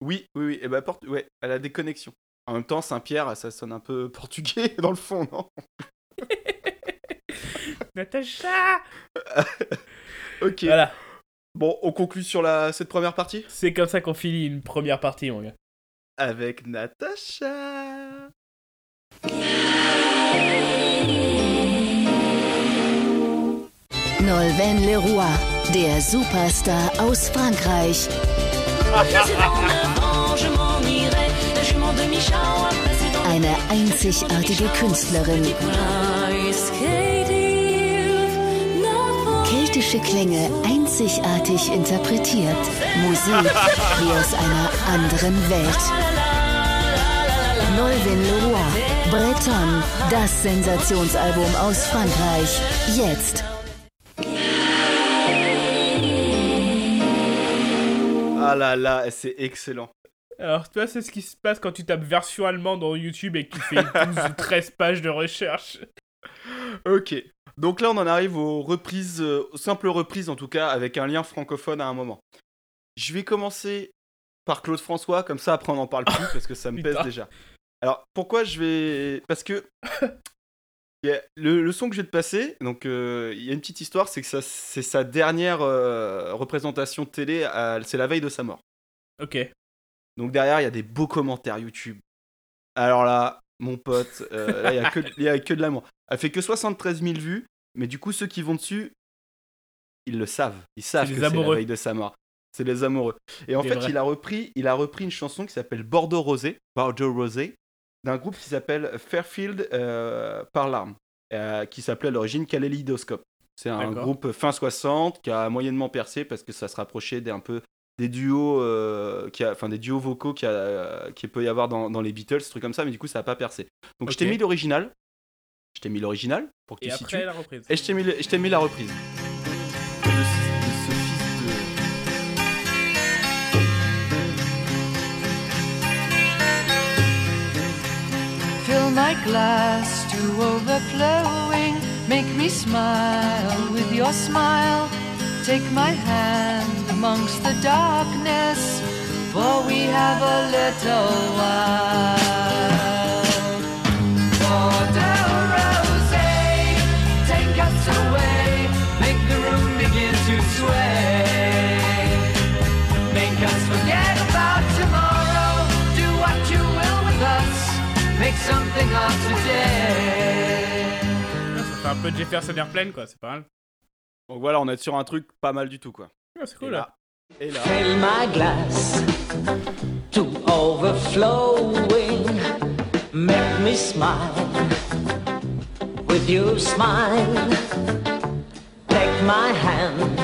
[0.00, 0.58] Oui, oui, oui.
[0.62, 1.04] Et bah, porte...
[1.06, 2.12] ouais, elle a des connexions.
[2.46, 5.48] En même temps, Saint-Pierre, ça sonne un peu portugais dans le fond, non?
[7.94, 8.80] Natacha
[10.42, 10.64] Ok.
[10.64, 10.92] Voilà.
[11.54, 12.72] Bon, on conclut sur la...
[12.72, 13.44] cette première partie?
[13.48, 15.54] C'est comme ça qu'on finit une première partie, mon gars.
[16.16, 18.32] Avec Natacha.
[24.20, 25.24] Nolwenn Leroy,
[25.74, 28.08] der Superstar aus Frankreich.
[33.24, 35.46] Eine einzigartige Künstlerin.
[39.72, 42.58] Keltische Klänge einzigartig interpretiert.
[43.06, 43.32] Musik
[44.00, 45.82] wie aus einer anderen Welt.
[47.74, 52.60] Nolwenn Leroy, Breton, das Sensationsalbum aus Frankreich.
[52.98, 53.44] Jetzt.
[58.42, 59.88] Ah là là, c'est excellent.
[60.38, 63.36] Alors, tu vois, c'est ce qui se passe quand tu tapes version allemande dans YouTube
[63.36, 65.78] et que tu fais 12 ou 13 pages de recherche.
[66.84, 67.14] Ok.
[67.58, 70.96] Donc là, on en arrive aux reprises, euh, aux simples reprises en tout cas, avec
[70.96, 72.20] un lien francophone à un moment.
[72.96, 73.90] Je vais commencer
[74.44, 76.98] par Claude François, comme ça après on n'en parle plus parce que ça me pèse
[77.04, 77.28] déjà.
[77.80, 79.22] Alors pourquoi je vais.
[79.28, 79.66] Parce que.
[81.02, 83.80] le, le son que je vais te passer, donc euh, il y a une petite
[83.80, 87.48] histoire, c'est que c'est sa dernière euh, représentation de télé,
[87.84, 88.60] c'est la veille de sa mort.
[89.20, 89.36] Ok.
[90.16, 91.98] Donc derrière, il y a des beaux commentaires YouTube.
[92.74, 94.90] Alors là, mon pote, euh, là, il y a
[95.38, 95.84] que, a de l'amour.
[96.08, 98.92] Elle fait que 73 000 vues, mais du coup, ceux qui vont dessus,
[100.06, 100.60] ils le savent.
[100.76, 101.56] Ils savent que c'est la amoureux.
[101.56, 102.14] veille de sa mort.
[102.52, 103.16] C'est les amoureux.
[103.48, 106.58] Et en fait, il a, repris, il a repris une chanson qui s'appelle Bordeaux Rosé,
[106.76, 107.54] Bordeaux Rosé,
[108.04, 110.94] d'un groupe qui s'appelle Fairfield euh, par l'arme,
[111.32, 113.22] euh, qui s'appelait à l'origine Kaléidoscope.
[113.56, 117.30] C'est un groupe fin 60 qui a moyennement percé parce que ça se rapprochait des,
[117.30, 117.62] un peu
[117.98, 121.68] des duos, euh, qui a, enfin des duos vocaux qui, a, qui peut y avoir
[121.68, 123.68] dans, dans les Beatles, des trucs comme ça, mais du coup ça n'a pas percé.
[124.00, 124.90] Donc je t'ai mis l'original,
[125.76, 127.62] je t'ai mis l'original pour que Et tu après, situes, la reprise.
[127.68, 128.88] et je t'ai mis, le- je t'ai mis la reprise.
[128.88, 132.62] De, ce- de ce fils de-
[138.66, 141.74] Fill my glass to overflowing.
[142.08, 144.88] Make me smile with your smile.
[145.44, 148.80] Take my hand amongst the darkness,
[149.32, 153.24] for we have a little while.
[154.38, 156.24] For Del Rose,
[157.26, 158.70] take us away,
[159.02, 161.26] make the room begin to sway.
[163.12, 165.54] Make us forget about tomorrow,
[165.98, 167.58] do what you will with us,
[168.20, 169.82] make something of today.
[171.56, 173.44] Ça fait un peu Jefferson Airplane, quoi, c'est pas mal.
[174.32, 176.08] Donc voilà, on est sur un truc pas mal du tout, quoi.
[176.40, 177.36] Ouais, c'est Et cool, là, là.
[177.38, 177.60] et là.
[177.60, 179.02] Fill my glass
[180.10, 182.24] to overflowing.
[183.12, 184.32] Make me smile
[186.08, 187.26] with your smile.
[188.88, 190.18] Take my hand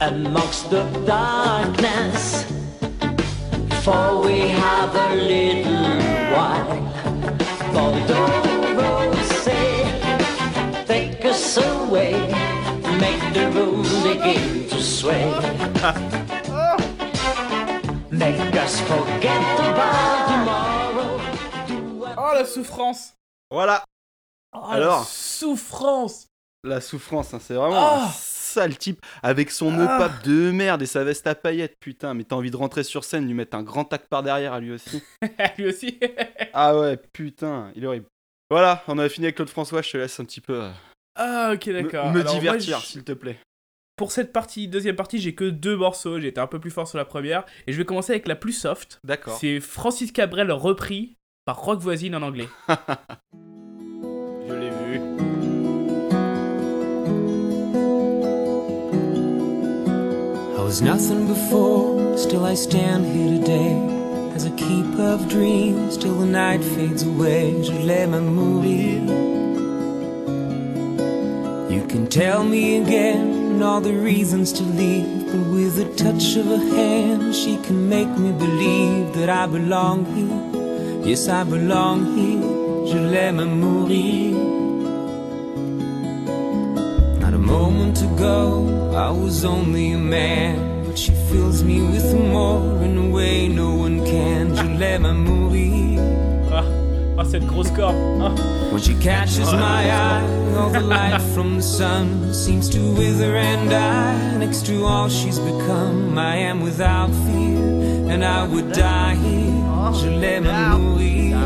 [0.00, 2.46] amongst the darkness.
[3.84, 6.00] For we have a little
[6.34, 6.82] while.
[7.72, 8.57] Bordeaux
[14.34, 15.24] begin to sway.
[18.10, 21.20] Make us forget about tomorrow.
[22.16, 23.14] Oh, la souffrance
[23.50, 23.84] Voilà,
[24.54, 26.26] Oh, Alors la souffrance
[26.64, 29.98] la souffrance, hein, c'est vraiment un sale type avec son nœud Ah.
[29.98, 32.14] pape de merde et sa veste à paillettes, putain.
[32.14, 34.60] Mais t'as envie de rentrer sur scène, lui mettre un grand tac par derrière à
[34.60, 35.00] lui aussi.
[35.58, 36.00] Lui aussi
[36.52, 38.06] ah ouais, putain, il est horrible.
[38.50, 40.70] Voilà, on a fini avec Claude François, je te laisse un petit peu euh,
[41.14, 42.10] Ah, ok, me, d'accord.
[42.10, 43.38] me Alors, divertir, s'il te plaît.
[43.98, 46.20] Pour cette partie, deuxième partie, j'ai que deux morceaux.
[46.20, 47.44] J'ai été un peu plus fort sur la première.
[47.66, 49.00] Et je vais commencer avec la plus soft.
[49.02, 49.36] D'accord.
[49.40, 52.48] C'est Francis Cabrel repris par Rock Voisine en anglais.
[54.48, 55.00] Je l'ai vu.
[60.56, 63.74] I was nothing before, still I stand here today.
[64.36, 67.52] As a keeper of dreams, till the night fades away.
[67.64, 69.37] Je mourir.
[71.68, 76.50] You can tell me again all the reasons to leave, but with a touch of
[76.50, 81.04] a hand, she can make me believe that I belong here.
[81.06, 82.58] Yes, I belong here.
[82.86, 84.32] Je l'aime mourir.
[87.20, 92.82] Not a moment ago, I was only a man, but she fills me with more
[92.82, 94.54] in a way no one can.
[94.56, 95.97] Je l'aime mourir.
[97.20, 97.96] Ah, cette grosse corde.
[98.20, 98.32] Ah.
[98.72, 100.22] When she catches my eye,
[100.56, 104.38] all the light from the sun seems to wither and die.
[104.38, 109.92] Next to all she's become, I am without fear, and I would die here.
[109.94, 110.44] Je l'aime
[110.78, 111.36] mourir.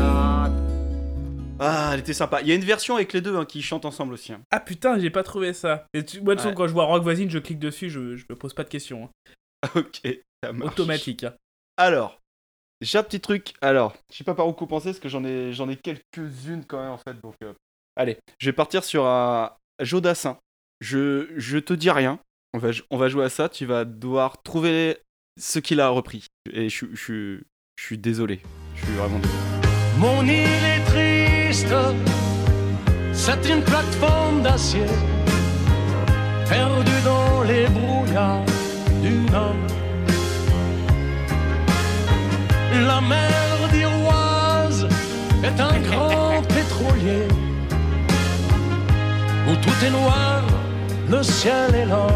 [1.59, 2.41] Ah, elle était sympa.
[2.41, 4.33] Il y a une version avec les deux hein, qui chantent ensemble aussi.
[4.33, 4.41] hein.
[4.51, 5.85] Ah putain, j'ai pas trouvé ça.
[5.93, 6.55] Et tu- moi, de toute façon, Ouais.
[6.55, 9.09] quand je vois Rock Voisine, je clique dessus, je, je me pose pas de questions.
[9.63, 9.69] hein.
[9.75, 10.01] ok,
[10.43, 10.71] ça marche.
[10.73, 11.23] Automatique.
[11.23, 11.33] hein.
[11.77, 12.19] Alors,
[12.83, 13.53] j'ai un petit truc.
[13.61, 16.81] Alors, je sais pas par où commencer parce que j'en ai, j'en ai quelques-unes quand
[16.81, 17.19] même en fait.
[17.21, 17.53] Donc, euh,
[17.95, 20.37] allez, je vais partir sur un Jodassin.
[20.81, 22.19] Je, je te dis rien.
[22.53, 23.49] On va, on va jouer à ça.
[23.49, 24.97] Tu vas devoir trouver
[25.39, 26.27] ce qu'il a repris.
[26.51, 27.39] Et je, je,
[27.77, 28.41] je suis désolé.
[28.75, 29.39] Je suis vraiment désolé.
[29.97, 31.73] Mon île est triste,
[33.13, 34.85] c'est une plateforme d'acier,
[36.49, 38.45] perdue dans les brouillards
[39.01, 39.55] du Nord.
[42.73, 44.87] La mer d'Iroise
[45.43, 47.27] est un grand pétrolier,
[49.47, 50.41] où tout est noir,
[51.09, 52.11] le ciel est l'or.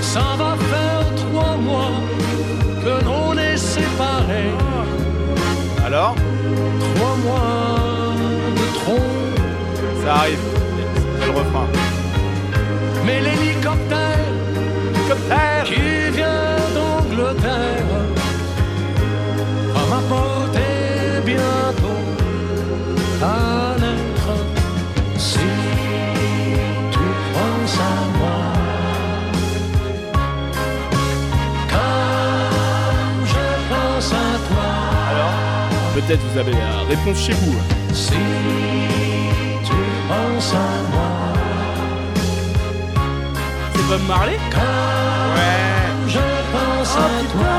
[0.00, 1.96] Ça va faire trois mois
[2.84, 4.54] que l'on est séparés.
[5.86, 6.14] Alors
[6.94, 8.14] Trois mois
[8.56, 9.06] de trop.
[10.04, 10.38] Ça arrive.
[11.18, 11.66] C'est le refrain.
[13.06, 14.24] Mais l'hélicoptère
[15.64, 16.43] qui vient
[23.24, 24.30] à naître.
[25.16, 25.38] Si
[26.94, 28.40] tu penses à moi,
[31.72, 34.70] comme je pense à toi.
[35.10, 35.34] Alors
[35.94, 37.56] Peut-être vous avez la réponse chez vous.
[37.92, 38.12] Si
[39.68, 41.10] tu penses à moi,
[43.74, 44.38] C'est Bob Marley?
[44.50, 46.18] Comme je
[46.52, 47.54] pense à toi.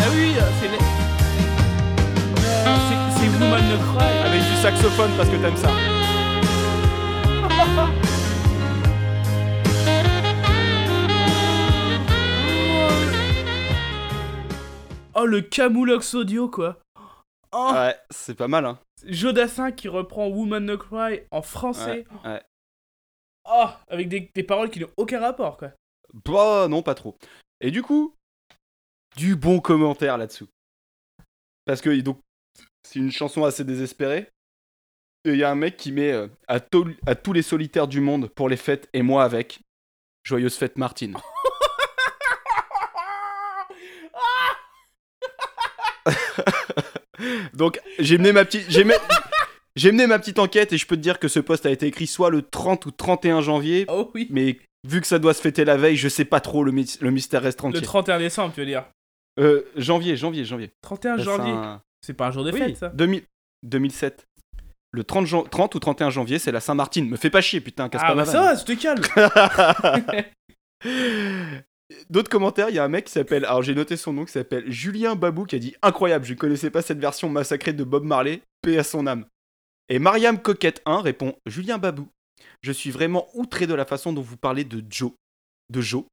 [0.00, 0.78] Ah oui, c'est les...
[2.64, 4.21] C'est- C'est Woman No Cry.
[4.62, 5.68] Saxophone parce que t'aimes ça.
[15.14, 16.80] Oh, le Camoulox audio, quoi.
[17.52, 18.78] Oh, Ouais, c'est pas mal, hein.
[19.04, 22.06] Jodassin qui reprend Woman No Cry en français.
[22.24, 22.42] Ouais, ouais.
[23.50, 25.72] Oh, avec des, des paroles qui n'ont aucun rapport, quoi.
[26.24, 27.16] Bah non, pas trop.
[27.60, 28.14] Et du coup,
[29.16, 30.48] du bon commentaire là-dessous.
[31.64, 32.18] Parce que donc,
[32.82, 34.30] c'est une chanson assez désespérée.
[35.24, 37.86] Et il y a un mec qui met euh, à, to- à tous les solitaires
[37.88, 39.60] du monde pour les fêtes et moi avec.
[40.24, 41.16] Joyeuse fête Martine.
[47.54, 48.98] donc j'ai mené ma petite j'ai mené-
[49.76, 51.86] j'ai mené ma petite enquête et je peux te dire que ce post a été
[51.86, 53.86] écrit soit le 30 ou 31 janvier.
[53.88, 54.26] Oh oui.
[54.30, 56.98] Mais vu que ça doit se fêter la veille, je sais pas trop, le, my-
[57.00, 57.80] le mystère reste Le entier.
[57.82, 58.84] 31 décembre, tu veux dire?
[59.40, 60.72] Euh, janvier, janvier, janvier.
[60.82, 61.52] 31 Ça, c'est janvier.
[61.52, 62.88] un- C'est pas un jour de Oui, fête, ça?
[62.90, 63.22] 2000
[63.62, 64.26] 2007.
[64.92, 67.04] Le 30, jan- 30 ou 31 janvier, c'est la Saint-Martin.
[67.04, 69.02] Me fais pas chier, putain, casse Ah pas ma bah ça va, c'était calme.
[72.10, 74.32] D'autres commentaires, il y a un mec qui s'appelle, alors j'ai noté son nom, qui
[74.32, 77.84] s'appelle Julien Babou, qui a dit Incroyable, je ne connaissais pas cette version massacrée de
[77.84, 79.26] Bob Marley, paix à son âme.
[79.88, 82.08] Et Mariam Coquette 1 répond Julien Babou,
[82.62, 85.12] je suis vraiment outré de la façon dont vous parlez de Joe.
[85.70, 86.04] De Joe.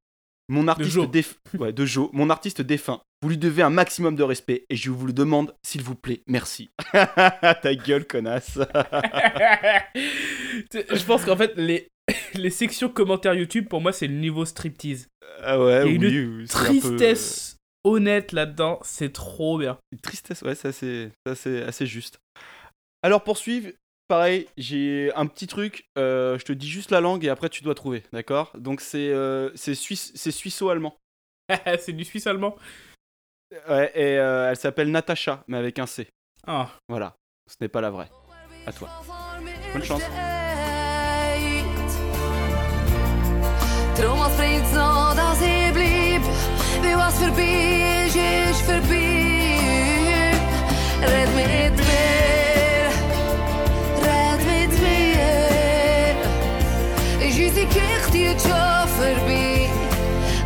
[0.48, 1.06] Mon artiste Joe.
[1.08, 3.00] déf- ouais, de Joe, mon artiste défunt.
[3.22, 6.22] Vous lui devez un maximum de respect et je vous le demande, s'il vous plaît,
[6.26, 6.70] merci.
[6.92, 8.58] Ta gueule, connasse.
[9.94, 11.88] je pense qu'en fait, les,
[12.34, 15.08] les sections commentaires YouTube, pour moi, c'est le niveau striptease.
[15.42, 19.12] Ah ouais, Il y a oui, une oui, c'est un peu- tristesse honnête là-dedans, c'est
[19.12, 19.78] trop bien.
[19.92, 22.18] Une tristesse, ouais, c'est assez, c'est assez, assez juste.
[23.02, 23.70] Alors, pour suivre,
[24.08, 25.84] pareil, j'ai un petit truc.
[25.98, 28.52] euh, je te dis juste la langue et après tu dois trouver, d'accord?
[28.58, 30.96] Donc, c'est euh, c'est suisse, c'est suisseau-allemand.
[31.78, 32.56] c'est du suisse allemand.
[33.68, 36.08] Ouais, et euh, elle s'appelle Natacha, mais avec un C.
[36.46, 36.68] Ah.
[36.88, 37.16] Voilà,
[37.48, 38.10] ce n'est pas la vraie.
[38.66, 38.88] À toi.
[39.72, 40.02] Bonne chance.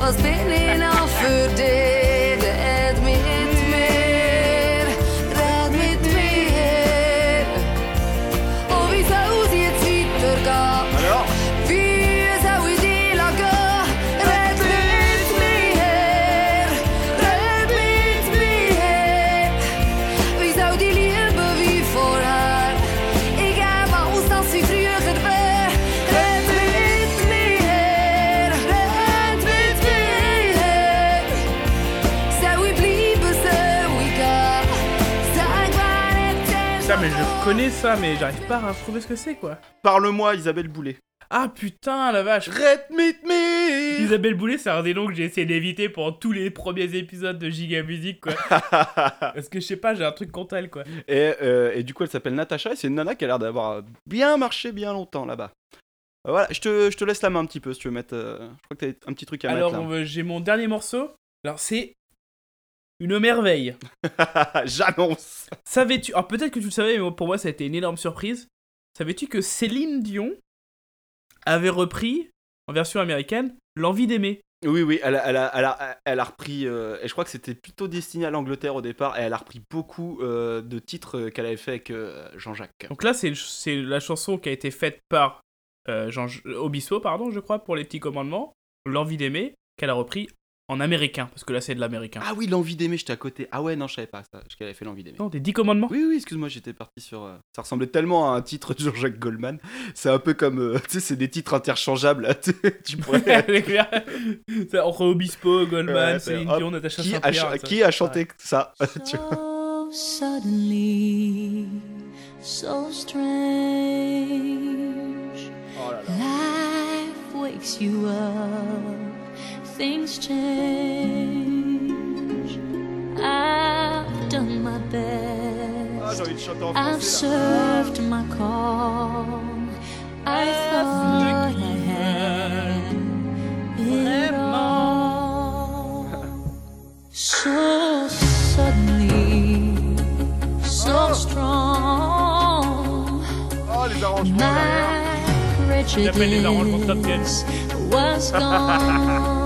[0.05, 0.19] Als
[37.45, 39.59] connais ça, mais j'arrive pas à retrouver ce que c'est, quoi.
[39.83, 40.97] Parle-moi, Isabelle Boulet.
[41.31, 42.49] Ah putain, la vache.
[42.49, 46.33] Red meet me Isabelle Boulet, c'est un des noms que j'ai essayé d'éviter pendant tous
[46.33, 48.33] les premiers épisodes de Giga Music, quoi.
[48.51, 50.85] Parce que je sais pas, j'ai un truc contre elle, quoi.
[51.09, 53.39] Et, euh, et du coup, elle s'appelle Natacha et c'est une nana qui a l'air
[53.39, 55.51] d'avoir bien marché bien longtemps là-bas.
[56.27, 57.95] Euh, Voilà, je te, je te laisse la main un petit peu si tu veux
[57.95, 58.15] mettre.
[58.15, 60.41] euh, je crois que t'as un petit truc à Alors, mettre on veut- j'ai mon
[60.41, 61.11] dernier morceau.
[61.45, 61.95] Alors, c'est
[63.01, 63.77] une merveille.
[64.65, 65.49] J'annonce.
[65.65, 67.97] Savais-tu Alors, peut-être que tu le savais, mais pour moi, ça a été une énorme
[67.97, 68.49] surprise.
[68.97, 70.33] Savais-tu que Céline Dion
[71.47, 72.31] avait repris,
[72.69, 74.41] en version américaine, L'envie d'aimer?
[74.65, 76.67] Oui, oui, elle a, elle a, elle a, elle a repris.
[76.67, 79.19] euh, et je crois que c'était plutôt destiné à l'Angleterre au départ.
[79.19, 82.87] Et elle a repris beaucoup euh, de titres euh, qu'elle avait fait avec euh, Jean-Jacques.
[82.89, 85.41] Donc là, c'est c'est la chanson qui a été faite par
[85.87, 88.55] Jean Obispo, pardon, je crois, pour les petits commandements.
[88.87, 90.29] L'envie d'aimer, qu'elle a repris
[90.69, 92.21] en américain, parce que là, c'est de l'américain.
[92.25, 93.49] Ah oui, l'envie d'aimer, j'étais à côté.
[93.53, 95.19] Ah ouais, non, je savais pas ça, qu'elle avait fait l'envie d'aimer.
[95.19, 97.23] Non, des dix commandements Oui, oui, excuse-moi, j'étais parti sur.
[97.25, 99.59] euh, Ça ressemblait tellement à un titre de Jean-Jacques Goldman.
[99.95, 100.59] C'est un peu comme.
[100.61, 102.35] euh, tu sais, c'est des titres interchangeables.
[102.43, 102.53] tu
[102.85, 103.45] tu pourrais.
[104.71, 108.73] C'est Entre Obispo, Goldman, Ouais, Céline Dion, Natacha qui a, qui a chanté ça
[109.05, 109.51] Tu vois.
[109.93, 111.69] So suddenly,
[112.41, 113.41] so strange.
[116.09, 119.14] Life wakes you up,
[119.77, 121.91] things change.
[123.21, 126.17] I've done my best.
[126.17, 129.41] j'ai envie de chanter en I've français served my call.
[130.27, 132.95] I thought I had
[133.79, 136.07] it all.
[137.11, 139.73] So suddenly,
[140.63, 142.65] so strong.
[143.69, 147.03] Oh, les arrangements My J'appelle les arrangements Top Gun.
[147.03, 147.45] prejudice
[147.91, 149.44] was gone.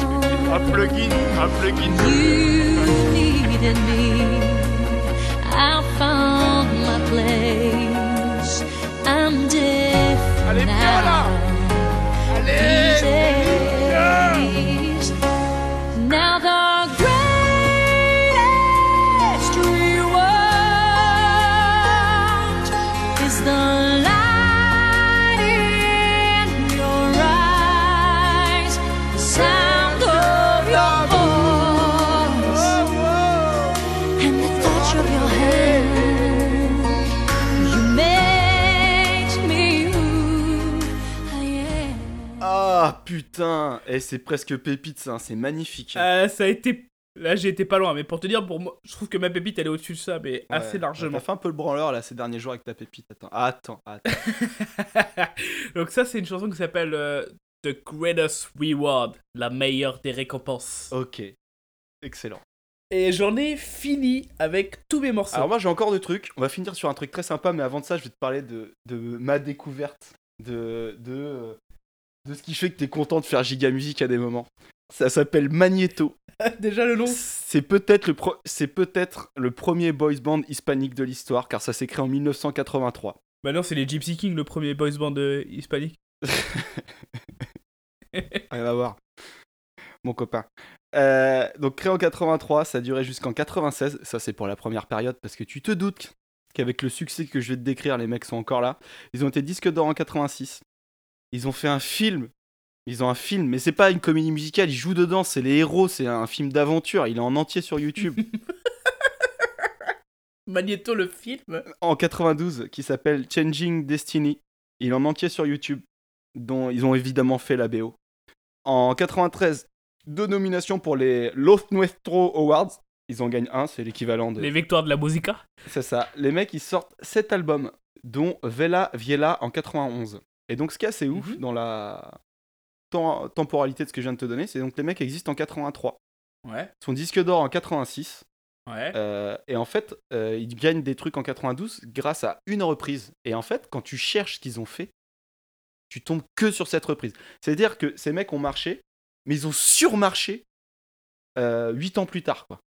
[0.56, 1.92] Plugin, un plugin.
[2.06, 4.02] You needed me.
[5.44, 8.62] I found my place.
[9.04, 10.66] I'm different Allez,
[11.04, 11.38] là.
[43.38, 45.96] Putain, et c'est presque pépite ça, c'est magnifique.
[45.96, 46.86] Euh, ça a été.
[47.16, 49.28] Là, j'ai été pas loin, mais pour te dire, pour moi, je trouve que ma
[49.28, 51.18] pépite, elle est au-dessus de ça, mais assez largement.
[51.18, 53.06] T'as fait un peu le branleur là ces derniers jours avec ta pépite.
[53.10, 54.10] Attends, attends, attends.
[55.74, 57.26] Donc, ça, c'est une chanson qui s'appelle euh,
[57.62, 60.90] The Greatest Reward, la meilleure des récompenses.
[60.92, 61.22] ok,
[62.02, 62.40] excellent.
[62.90, 65.36] Et j'en ai fini avec tous mes morceaux.
[65.36, 66.30] Alors moi j'ai encore des trucs.
[66.38, 68.16] On va finir sur un truc très sympa, mais avant de ça, je vais te
[68.18, 71.58] parler de, de ma découverte de, de,
[72.28, 74.46] de ce qui fait que t'es content de faire giga musique à des moments.
[74.92, 76.16] Ça s'appelle Magneto.
[76.60, 81.04] Déjà le nom C'est peut-être le, pro- c'est peut-être le premier boys band hispanique de
[81.04, 83.16] l'histoire, car ça s'est créé en 1983.
[83.44, 85.96] Bah non, c'est les Gypsy King, le premier boys band euh, hispanique.
[88.12, 88.96] Rien à voir.
[90.04, 90.44] Mon copain.
[90.94, 93.98] Euh, donc créé en 83, ça a duré jusqu'en 96.
[94.02, 96.14] Ça c'est pour la première période parce que tu te doutes
[96.54, 98.78] qu'avec le succès que je vais te décrire, les mecs sont encore là.
[99.12, 100.60] Ils ont été disques d'or en 86.
[101.32, 102.28] Ils ont fait un film.
[102.86, 104.70] Ils ont un film, mais c'est pas une comédie musicale.
[104.70, 107.06] Ils jouent dedans, c'est les héros, c'est un film d'aventure.
[107.06, 108.18] Il est en entier sur YouTube.
[110.46, 114.40] Magneto, le film en 92 qui s'appelle Changing Destiny.
[114.80, 115.82] Il est en entier sur YouTube,
[116.34, 117.94] dont ils ont évidemment fait la BO.
[118.64, 119.68] En 93,
[120.06, 122.80] deux nominations pour les Los Nuestro Awards.
[123.08, 124.40] Ils en gagnent un, c'est l'équivalent de.
[124.40, 126.08] Les victoires de la musica C'est ça.
[126.16, 127.70] Les mecs, ils sortent 7 albums,
[128.02, 130.22] dont Vela Viela en 91.
[130.48, 132.20] Et donc, ce qui est assez ouf dans la
[132.90, 135.32] tem- temporalité de ce que je viens de te donner, c'est donc les mecs existent
[135.32, 135.98] en 83.
[136.48, 136.70] Ouais.
[136.82, 138.24] Son disque d'or en 86.
[138.68, 138.92] Ouais.
[138.94, 143.12] Euh, et en fait, euh, ils gagnent des trucs en 92 grâce à une reprise.
[143.24, 144.90] Et en fait, quand tu cherches ce qu'ils ont fait,
[145.88, 147.14] tu tombes que sur cette reprise.
[147.42, 148.82] C'est-à-dire que ces mecs ont marché,
[149.24, 150.44] mais ils ont surmarché
[151.38, 152.60] euh, 8 ans plus tard, quoi.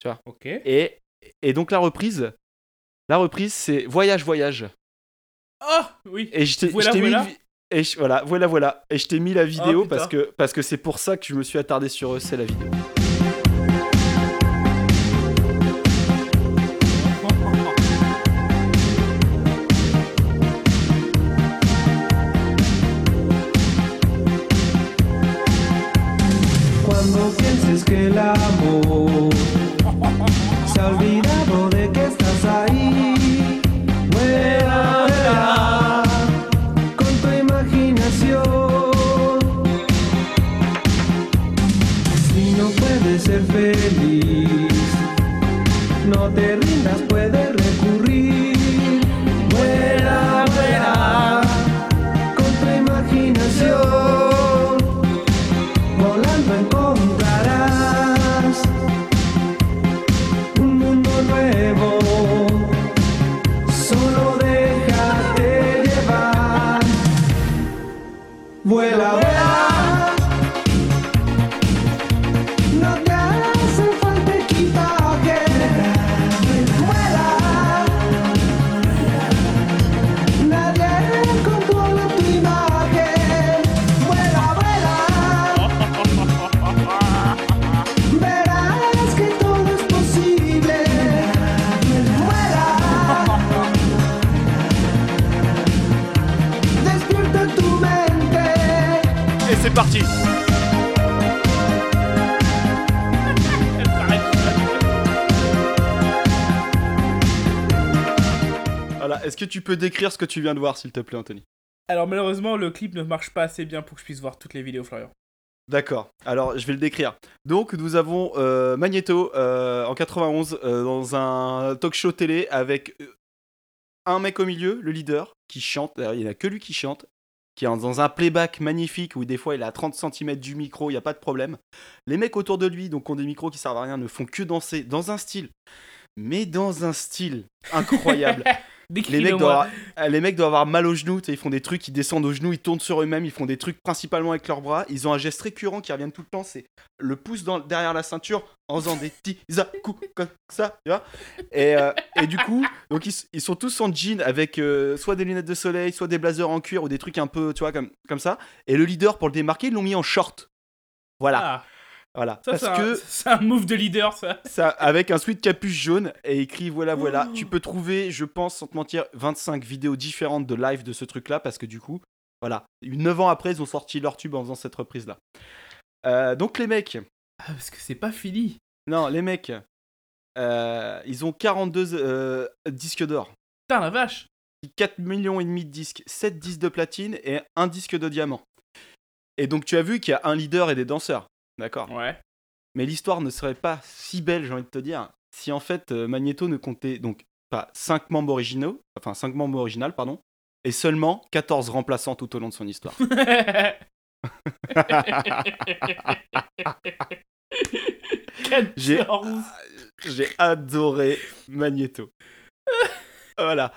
[0.00, 0.20] Tu vois?
[0.26, 0.44] Ok.
[0.46, 0.98] et,
[1.40, 2.32] et donc la reprise,
[3.08, 4.66] la reprise, c'est Voyage, Voyage.
[5.64, 7.22] Ah oui Et je t'ai Voilà, mis voilà.
[7.22, 7.36] vi-
[7.70, 8.84] et je- voilà, voilà, voilà.
[8.90, 9.96] Et je t'ai mis la vidéo Oh, putain.
[9.96, 12.36] parce que parce que c'est pour ça que je me suis attardé sur eux, c'est
[12.36, 12.68] la vidéo.
[109.46, 111.42] Que tu peux décrire ce que tu viens de voir, s'il te plaît, Anthony
[111.88, 114.54] Alors malheureusement, le clip ne marche pas assez bien pour que je puisse voir toutes
[114.54, 115.10] les vidéos, Florian.
[115.68, 117.16] D'accord, alors je vais le décrire.
[117.44, 122.96] Donc nous avons euh, Magneto euh, en 91 euh, dans un talk show télé avec
[124.06, 126.72] un mec au milieu, le leader, qui chante, il n'y en a que lui qui
[126.72, 127.06] chante,
[127.54, 130.56] qui est dans un playback magnifique où des fois il est à 30 cm du
[130.56, 131.58] micro, il n'y a pas de problème.
[132.06, 134.24] Les mecs autour de lui, donc ont des micros qui servent à rien, ne font
[134.24, 135.48] que danser dans un style,
[136.16, 138.44] mais dans un style incroyable.
[139.08, 139.50] les, mecs doivent
[139.96, 142.32] avoir, les mecs doivent avoir mal aux genoux, ils font des trucs, ils descendent aux
[142.32, 144.84] genoux, ils tournent sur eux-mêmes, ils font des trucs principalement avec leurs bras.
[144.88, 146.66] Ils ont un geste récurrent qui revient tout le temps, c'est
[146.98, 149.38] le pouce dans, derrière la ceinture en faisant des petits
[149.82, 151.04] coups comme ça, tu vois.
[151.52, 155.16] Et, euh, et du coup, donc ils, ils sont tous en jean avec euh, soit
[155.16, 157.60] des lunettes de soleil, soit des blazers en cuir ou des trucs un peu, tu
[157.60, 158.38] vois, comme, comme ça.
[158.66, 160.50] Et le leader, pour le démarquer, ils l'ont mis en short.
[161.20, 161.40] Voilà.
[161.42, 161.64] Ah,
[162.14, 162.40] Voilà.
[162.44, 164.40] ça, Parce que c'est un move de leader, ça.
[164.44, 167.26] ça, avec un sweat capuche jaune et écrit voilà voilà.
[167.30, 167.32] Oh.
[167.32, 171.04] Tu peux trouver, je pense, sans te mentir, 25 vidéos différentes de live de ce
[171.06, 172.00] truc-là parce que du coup,
[172.42, 175.16] voilà, 9 ans après, ils ont sorti leur tube en faisant cette reprise-là.
[176.06, 176.98] Euh, donc les mecs,
[177.38, 178.58] Ah, parce que c'est pas fini.
[178.86, 179.52] non, les mecs,
[180.38, 183.32] euh, ils ont 42 euh, disques d'or,
[183.68, 184.26] Putain, la vache.
[184.76, 188.42] 4 millions et demi de disques, 7 disques de platine et un disque de diamant.
[189.38, 191.26] Et donc tu as vu qu'il y a un leader et des danseurs,
[191.62, 192.18] d'accord Ouais.
[192.74, 195.92] Mais l'histoire ne serait pas si belle, j'ai envie de te dire, si en fait
[195.92, 200.20] euh, Magneto ne comptait donc pas 5 membres originaux, enfin 5 membres originaux, pardon,
[200.64, 202.94] et seulement 14 remplaçants tout au long de son histoire.
[208.76, 209.42] J'ai 14.
[210.04, 212.10] j'ai adoré Magneto.
[213.38, 213.72] voilà.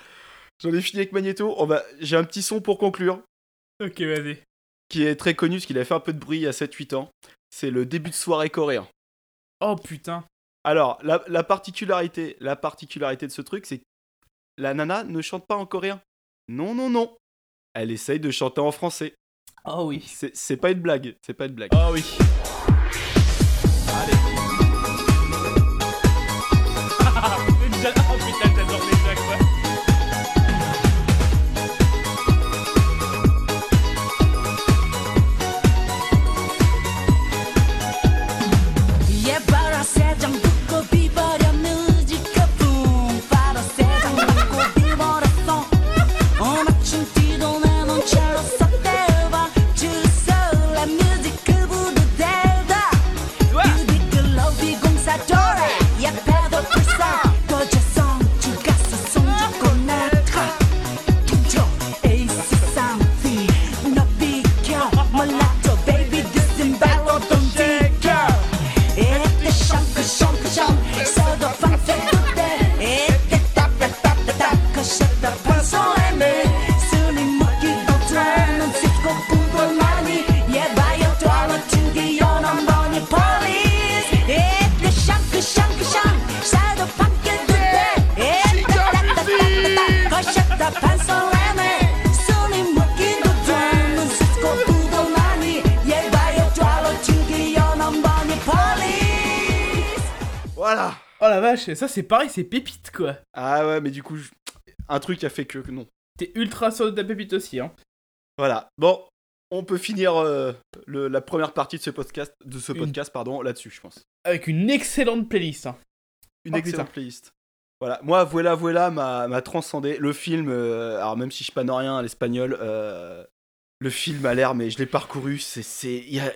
[0.62, 1.54] J'en ai fini avec Magneto.
[1.58, 1.84] On va...
[2.00, 3.22] J'ai un petit son pour conclure,
[3.84, 4.38] Ok, vas-y.
[4.90, 7.10] qui est très connu parce qu'il avait fait un peu de bruit à 7-8 ans.
[7.58, 8.86] C'est le début de soirée coréen.
[9.62, 10.26] Oh putain.
[10.66, 13.84] Alors, la, la particularité, la particularité de ce truc, c'est que
[14.58, 16.02] la nana ne chante pas en coréen.
[16.50, 17.16] Non, non, non.
[17.74, 19.16] Elle essaye de chanter en français.
[19.64, 20.04] Oh oui.
[20.34, 21.16] C'est pas une blague.
[21.26, 21.70] C'est pas une blague.
[21.74, 22.04] Oh oui.
[24.06, 24.35] Déjà-
[101.26, 103.18] Oh la vache, ça c'est pareil, c'est pépite quoi.
[103.34, 104.18] Ah ouais, mais du coup,
[104.90, 105.88] un truc a fait que que non.
[106.20, 107.74] T'es ultra sur de la pépite aussi, hein.
[108.38, 108.68] Voilà.
[108.78, 109.02] Bon,
[109.50, 110.54] on peut finir euh,
[110.86, 114.04] le- la première partie de ce podcast, de ce Une- podcast, pardon, là-dessus, je pense.
[114.24, 115.66] Avec une excellente playlist.
[115.68, 115.78] hein.
[116.46, 116.94] Une Oh, excellente putain.
[116.94, 117.32] playlist.
[117.82, 118.92] Voilà, moi, Voilà Voilà
[119.28, 119.98] m'a transcendé.
[119.98, 123.26] Le film, euh, alors même si je panne rien à l'espagnol, euh,
[123.80, 125.62] le film a l'air, mais je l'ai parcouru, c'est,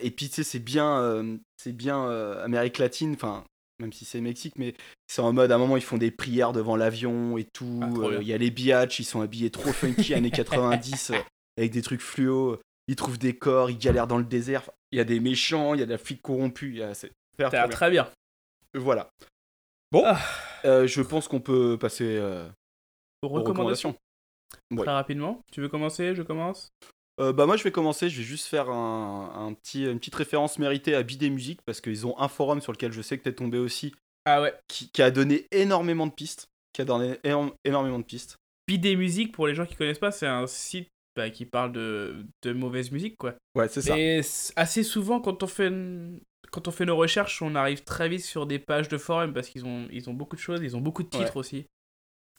[0.01, 2.09] et puis tu sais, c'est bien, c'est bien
[2.43, 3.45] Amérique latine, enfin,
[3.79, 4.73] même si c'est Mexique, mais
[5.07, 7.79] c'est en mode, à un moment, ils font des prières devant l'avion et tout.
[7.83, 8.17] Ah, euh.
[8.21, 11.15] Il y a les biatchs, ils sont habillés trop funky, années 90, euh,
[11.57, 12.59] avec des trucs fluo.
[12.87, 14.69] Ils trouvent des corps, ils galèrent dans le désert.
[14.91, 16.81] Il y a des méchants, il y a de la flic corrompue.
[16.81, 17.49] a- C'est bien.
[17.69, 18.09] très bien.
[18.73, 19.09] Voilà.
[19.91, 20.19] Bon, Ah.
[20.65, 22.47] euh, je pense qu'on peut passer euh,
[23.21, 23.95] Aux recommandations.
[24.71, 24.83] Ouais.
[24.83, 25.41] Très rapidement.
[25.51, 26.69] Tu veux commencer Je commence?
[27.19, 30.15] Euh, bah moi je vais commencer, je vais juste faire un, un petit, une petite
[30.15, 33.23] référence méritée à Bidet Musique parce qu'ils ont un forum sur lequel je sais que
[33.23, 33.93] t'es tombé aussi
[34.25, 34.53] Ah ouais.
[34.69, 37.17] qui, qui a donné énormément de pistes, qui a donné
[37.65, 38.37] énormément de pistes.
[38.67, 42.25] Bidet Musique, pour les gens qui connaissent pas, c'est un site bah, qui parle de,
[42.43, 43.33] de mauvaise musique, quoi.
[43.55, 43.97] Ouais, c'est ça.
[43.99, 44.21] Et
[44.55, 48.23] assez souvent, quand on, fait, une- quand on fait nos recherches, on arrive très vite
[48.23, 50.81] sur des pages de forum parce qu'ils ont, ils ont beaucoup de choses, ils ont
[50.81, 51.37] beaucoup de titres Ouais.
[51.39, 51.65] aussi.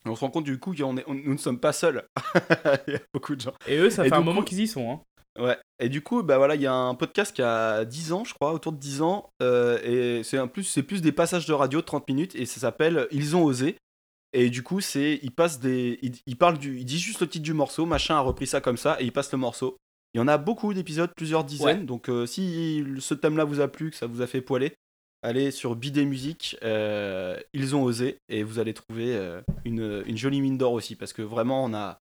[0.06, 2.04] On se rend compte du coup qu'on est, on- nous ne sommes pas seuls.
[2.88, 3.52] Il y a beaucoup de gens.
[3.66, 4.90] Et eux, ça Et fait un moment qu'ils y sont.
[4.90, 5.00] Hein.
[5.42, 5.56] Ouais.
[5.78, 8.34] Et du coup, bah voilà, il y a un podcast qui a 10 ans, je
[8.34, 9.78] crois, autour de 10 ans, euh,
[10.18, 13.06] et c'est plus, c'est plus des passages de radio de 30 minutes, et ça s'appelle
[13.12, 13.76] Ils ont osé.
[14.32, 17.28] Et du coup, c'est, ils passent des, ils, ils parlent du, ils disent juste le
[17.28, 19.76] titre du morceau, machin a repris ça comme ça, et ils passent le morceau.
[20.14, 21.84] Il y en a beaucoup d'épisodes, plusieurs dizaines, Ouais.
[21.84, 24.74] donc euh, si ce thème-là vous a plu, que ça vous a fait poiler,
[25.22, 30.16] allez sur Bidet Musique, euh, Ils ont osé, et vous allez trouver euh, une, une
[30.16, 31.98] jolie mine d'or aussi, parce que vraiment, on a,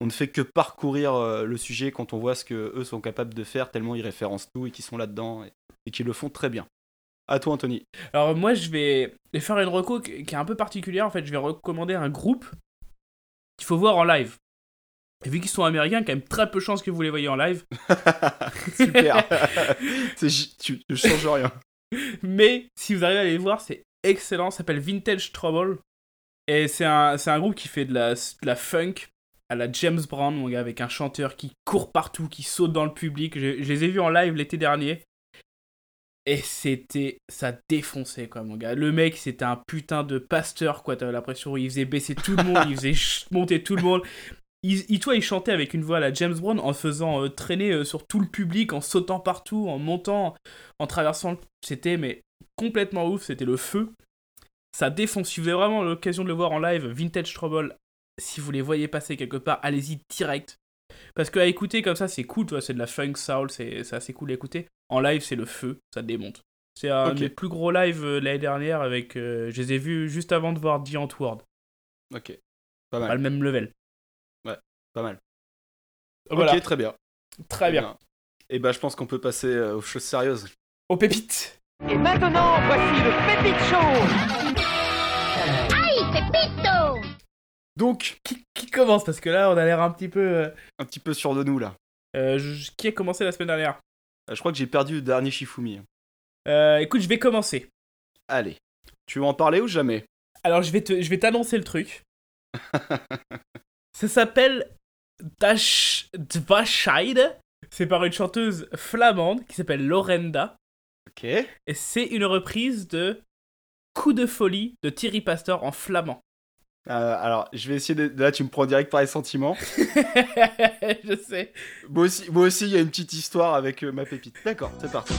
[0.00, 3.00] on ne fait que parcourir euh, le sujet quand on voit ce que eux sont
[3.00, 5.52] capables de faire, tellement ils référencent tout et qu'ils sont là-dedans et,
[5.86, 6.66] et qu'ils le font très bien.
[7.28, 7.82] À toi, Anthony.
[8.12, 11.06] Alors moi, je vais faire une reco qui est un peu particulière.
[11.06, 12.46] En fait, je vais recommander un groupe
[13.56, 14.36] qu'il faut voir en live.
[15.24, 17.26] Et vu qu'ils sont américains, quand même très peu de chance que vous les voyez
[17.28, 17.64] en live.
[18.76, 19.24] Super.
[20.60, 21.50] Tu ne changes rien.
[22.22, 24.50] Mais si vous arrivez à les voir, c'est excellent.
[24.50, 25.78] Ça s'appelle Vintage Trouble.
[26.48, 28.94] Et c'est un, un groupe qui fait de la, funk
[29.48, 32.84] à la James Brown, mon gars, avec un chanteur qui court partout, qui saute dans
[32.84, 33.38] le public.
[33.38, 35.02] Je, les ai vus en live l'été dernier.
[36.24, 37.18] Et c'était.
[37.28, 38.74] Ça défonçait, quoi, mon gars.
[38.74, 40.96] Le mec, c'était un putain de pasteur, quoi.
[40.96, 42.94] T'avais l'impression il faisait baisser tout le monde, il faisait
[43.30, 44.02] monter tout le monde.
[44.68, 47.28] Il, il, toi, il chantait avec une voix à la James Brown en faisant euh,
[47.28, 50.34] traîner euh, sur tout le public, en sautant partout, en montant,
[50.78, 51.32] en traversant.
[51.32, 52.22] le- C'était mais
[52.56, 53.92] complètement ouf, c'était le feu.
[54.76, 55.28] Ça défonce.
[55.30, 57.76] Si vous avez vraiment l'occasion de le voir en live, Vintage Trouble,
[58.20, 60.56] si vous les voyez passer quelque part, allez-y direct.
[61.14, 63.92] Parce que à écouter comme ça, c'est cool, toi, c'est de la funk soul, c'est
[63.92, 64.66] assez cool à écouter.
[64.88, 66.42] En live, c'est le feu, ça démonte.
[66.78, 67.16] C'est un Ok.
[67.16, 69.14] des plus gros lives euh, l'année dernière avec.
[69.14, 71.42] je les ai vus juste avant de voir Giant World.
[72.14, 72.38] Ok.
[72.90, 73.08] Pas mal.
[73.08, 73.72] Pas le même level.
[74.96, 75.18] Pas mal.
[76.30, 76.54] Voilà.
[76.54, 76.94] Ok, très bien.
[77.50, 77.98] Très bien.
[78.48, 80.48] Et bah, je pense qu'on peut passer euh, aux choses sérieuses.
[80.88, 81.60] Aux pépites.
[81.86, 83.76] Et maintenant, voici le Pépite Show
[85.76, 86.00] Aïe,
[86.32, 87.06] Pépito
[87.76, 89.04] Donc, Qui, qui commence?
[89.04, 90.20] Parce que là, on a l'air un petit peu.
[90.20, 91.74] euh, un petit peu sûr de nous là.
[92.16, 93.78] euh, je- qui a commencé la semaine dernière?
[94.30, 95.82] Euh, Je crois que j'ai perdu le dernier Shifumi.
[96.48, 97.68] Euh, Écoute, je vais commencer.
[98.28, 98.56] Allez.
[99.04, 100.06] Tu veux en parler ou jamais?
[100.42, 102.00] Alors, je vais te, je vais t'annoncer le truc.
[103.92, 104.70] Ça s'appelle
[106.18, 107.36] Dvascheide.
[107.70, 110.56] C'est par une chanteuse flamande qui s'appelle Lorenda.
[111.08, 111.24] Ok.
[111.24, 113.22] Et c'est une reprise de
[113.94, 116.20] Coup de folie de Thierry Pastor en flamand.
[116.88, 118.12] Euh, alors, je vais essayer de...
[118.20, 119.56] Là, tu me prends direct par les sentiments.
[119.76, 121.52] je sais.
[121.88, 124.36] Moi aussi, moi aussi, il y a une petite histoire avec euh, ma pépite.
[124.44, 125.14] D'accord, c'est parti.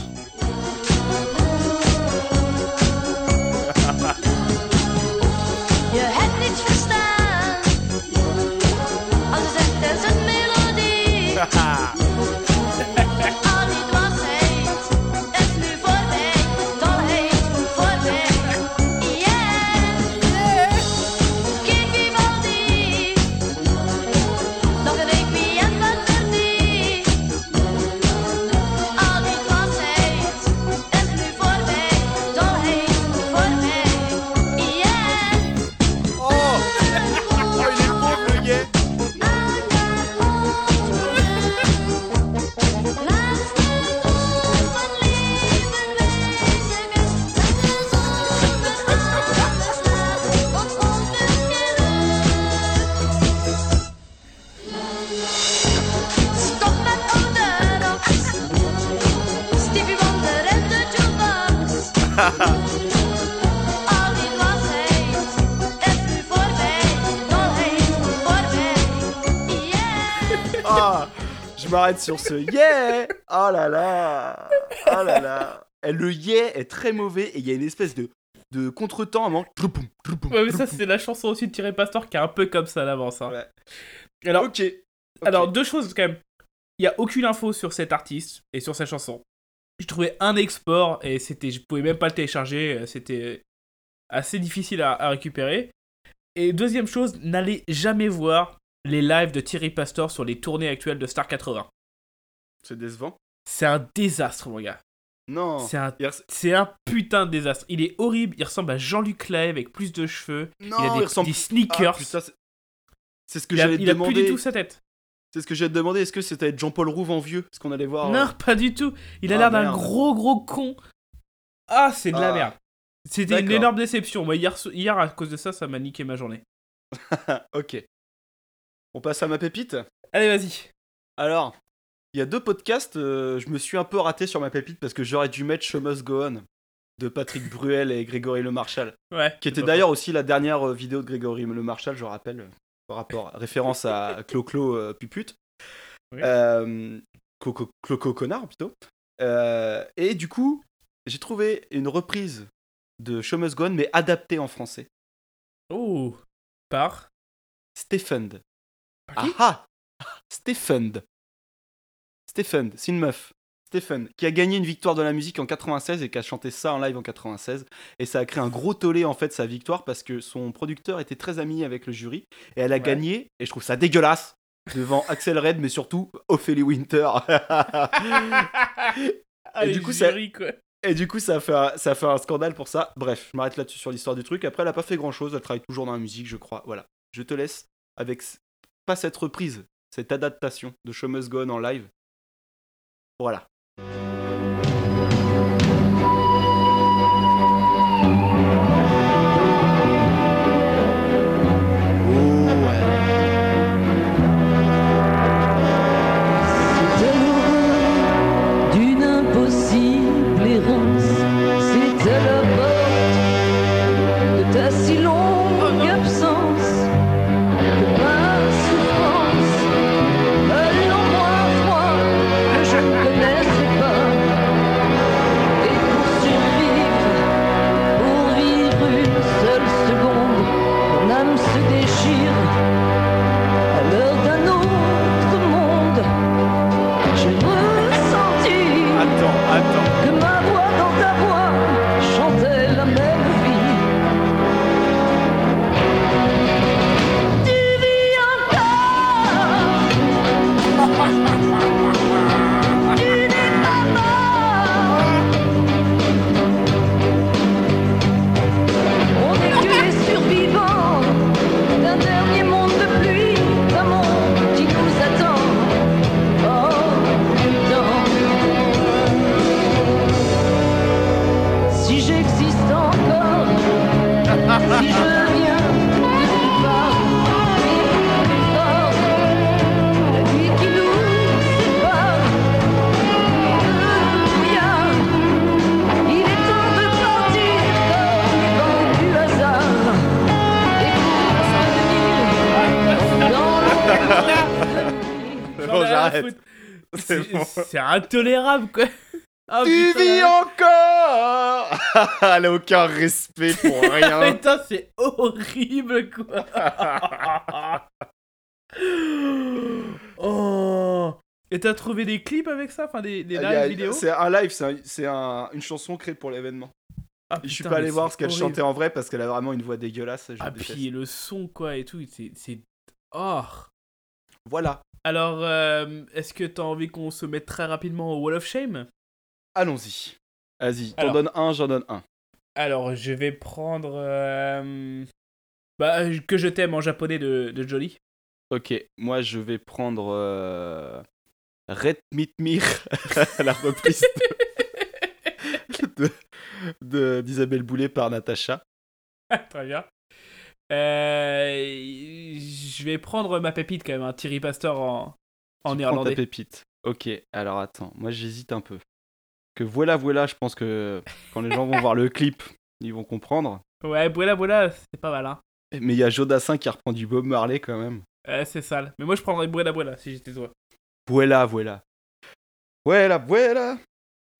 [72.16, 74.48] Sur ce yeah Oh là là
[74.86, 77.94] Oh là là Et le yeah est très mauvais et il y a une espèce
[77.94, 78.08] de,
[78.52, 79.46] de contretemps à moment.
[80.30, 82.66] Ouais, mais ça, c'est la chanson aussi de Thierry Pastor qui est un peu comme
[82.66, 83.20] ça à l'avance.
[83.22, 83.44] hein.
[84.26, 84.62] Alors, Ok.
[85.24, 86.16] alors, deux choses quand même.
[86.78, 89.22] Il y a aucune info sur cet artiste et sur sa chanson.
[89.80, 92.78] J'ai trouvé un export et c'était, je pouvais même pas le télécharger.
[92.80, 93.42] euh, C'était
[94.08, 95.70] assez difficile à, à récupérer.
[96.36, 100.98] Et deuxième chose, n'allez jamais voir les lives de Thierry Pastor sur les tournées actuelles
[100.98, 101.66] de Star 80.
[102.62, 103.16] C'est décevant.
[103.48, 104.78] C'est un désastre, mon gars.
[105.28, 105.58] Non.
[105.58, 105.94] C'est un,
[106.28, 106.52] c'est
[106.84, 107.64] putain de désastre.
[107.68, 108.34] Il est horrible.
[108.38, 110.50] Il ressemble à Jean-Luc Lahaye avec plus de cheveux.
[110.60, 111.94] Non, il a des, il ressemble- des sneakers.
[111.94, 112.20] Ah, putain,
[113.26, 114.12] c'est- ce que j'allais te il a demander.
[114.14, 114.80] plus du tout sa tête.
[115.34, 116.00] C'est ce que j'allais te demander.
[116.00, 118.08] Est-ce que c'était Jean-Paul Rouve en vieux Ce qu'on allait voir.
[118.10, 118.94] Non, euh, pas du tout.
[119.20, 120.74] Il a Ah, l'air d'un gros gros con.
[121.66, 122.34] Ah, c'est de la Ah.
[122.34, 122.54] merde.
[123.10, 124.24] C'était une énorme déception.
[124.24, 126.42] Moi, hier, hier, à cause de ça, ça m'a niqué ma journée.
[127.54, 127.84] ok.
[128.94, 129.76] On passe à ma pépite?
[130.12, 130.70] Allez, vas-y.
[131.18, 131.54] Alors,
[132.14, 134.80] il y a deux podcasts, euh, je me suis un peu raté sur ma pépite
[134.80, 136.42] parce que j'aurais dû mettre Show Must Go On
[136.98, 138.94] de Patrick Bruel et Grégory Le Marchal.
[139.12, 139.34] Ouais.
[139.40, 142.48] Qui était d'ailleurs aussi la dernière euh, vidéo de Grégory Le Marchal, je rappelle, euh,
[142.86, 145.36] par rapport, référence à Clo-Clo euh, Pupute.
[146.12, 146.20] Oui.
[146.22, 147.00] Euh,
[147.40, 148.74] Clo-Clo Connard plutôt.
[149.96, 150.62] Et du coup,
[151.06, 152.48] j'ai trouvé une reprise
[152.98, 154.88] de Show Must Go On, mais adaptée en français.
[155.70, 156.16] Oh.
[156.68, 157.08] Par.
[157.76, 158.40] Stephen.
[159.16, 159.66] Ah ah
[160.28, 161.00] Stephen.
[162.30, 163.32] Stephen, c'est une meuf.
[163.66, 166.50] Stephen, qui a gagné une victoire de la musique en 96 et qui a chanté
[166.50, 167.66] ça en live en 96.
[167.98, 171.00] Et ça a créé un gros tollé en fait sa victoire parce que son producteur
[171.00, 172.24] était très ami avec le jury
[172.56, 172.80] et elle a Ouais.
[172.80, 173.26] gagné.
[173.40, 174.36] Et je trouve ça dégueulasse
[174.74, 177.08] devant Axel Red, mais surtout Ophélie Winter.
[179.54, 180.48] Ah, Et du coup, ça- quoi.
[180.82, 182.92] Et du coup, ça a, fait un, ça a fait un scandale pour ça.
[182.96, 184.44] Bref, je m'arrête là-dessus sur l'histoire du truc.
[184.44, 185.34] Après, elle a pas fait grand-chose.
[185.34, 186.62] Elle travaille toujours dans la musique, je crois.
[186.66, 186.86] Voilà.
[187.12, 187.66] Je te laisse
[187.96, 188.22] avec,
[188.86, 191.88] pas cette reprise, cette adaptation de Show Must Go On en live.
[193.20, 193.48] Voilà.
[297.68, 298.84] C'est intolérable, quoi.
[299.50, 299.98] Ah, Tu putain.
[300.04, 301.78] vis encore
[302.22, 304.32] Elle a aucun respect pour rien.
[304.32, 306.44] Putain, c'est horrible, quoi.
[310.18, 311.14] oh.
[311.50, 314.50] Et t'as trouvé des clips avec ça Enfin, des, des live vidéos C'est un live,
[314.50, 316.70] c'est un- c'est un- une chanson créée pour l'événement.
[317.30, 319.52] Ah, je suis pas allé voir ce qu'elle chantait en vrai parce qu'elle a vraiment
[319.52, 320.30] une voix dégueulasse.
[320.30, 322.32] Je Ah, puis le son, quoi, et tout, c'est...
[322.34, 322.60] c'est-
[323.14, 323.42] Oh
[324.48, 324.80] Voilà.
[325.04, 328.86] Alors, euh, est-ce que t'as envie qu'on se mette très rapidement au Wall of Shame?
[329.54, 330.16] Allons-y.
[330.60, 332.02] Vas-y, t'en donnes un, j'en donne un.
[332.54, 333.92] Alors, je vais prendre...
[333.96, 335.04] euh,
[335.78, 337.96] Bah, que je t'aime en japonais de, de Jolly.
[338.50, 341.02] Ok, moi je vais prendre euh...
[341.68, 342.62] Red Meat Mir,
[343.44, 344.02] la reprise
[345.78, 346.10] de- de-
[346.82, 348.62] de- d'Isabelle Boulet par Natacha.
[349.50, 349.84] Très bien.
[350.70, 355.14] Euh, je vais prendre ma pépite quand même, un Thierry Pastor en,
[355.64, 356.62] en Tu prends ta pépite.
[356.84, 358.78] Ok, alors attends, moi j'hésite un peu.
[359.54, 361.02] Que voilà, voilà, je pense que
[361.32, 362.42] quand les gens vont voir le clip,
[362.80, 363.60] ils vont comprendre.
[363.82, 365.40] Ouais, voilà, voilà, c'est pas mal, hein.
[365.72, 368.02] Mais il y a Jodassin qui reprend du Bob Marley quand même.
[368.26, 368.94] Ouais, c'est sale.
[368.98, 370.50] Mais moi, je prendrais Buena Buena si j'étais toi.
[371.08, 371.82] Voilà, voilà.
[372.84, 373.78] Voilà, voilà.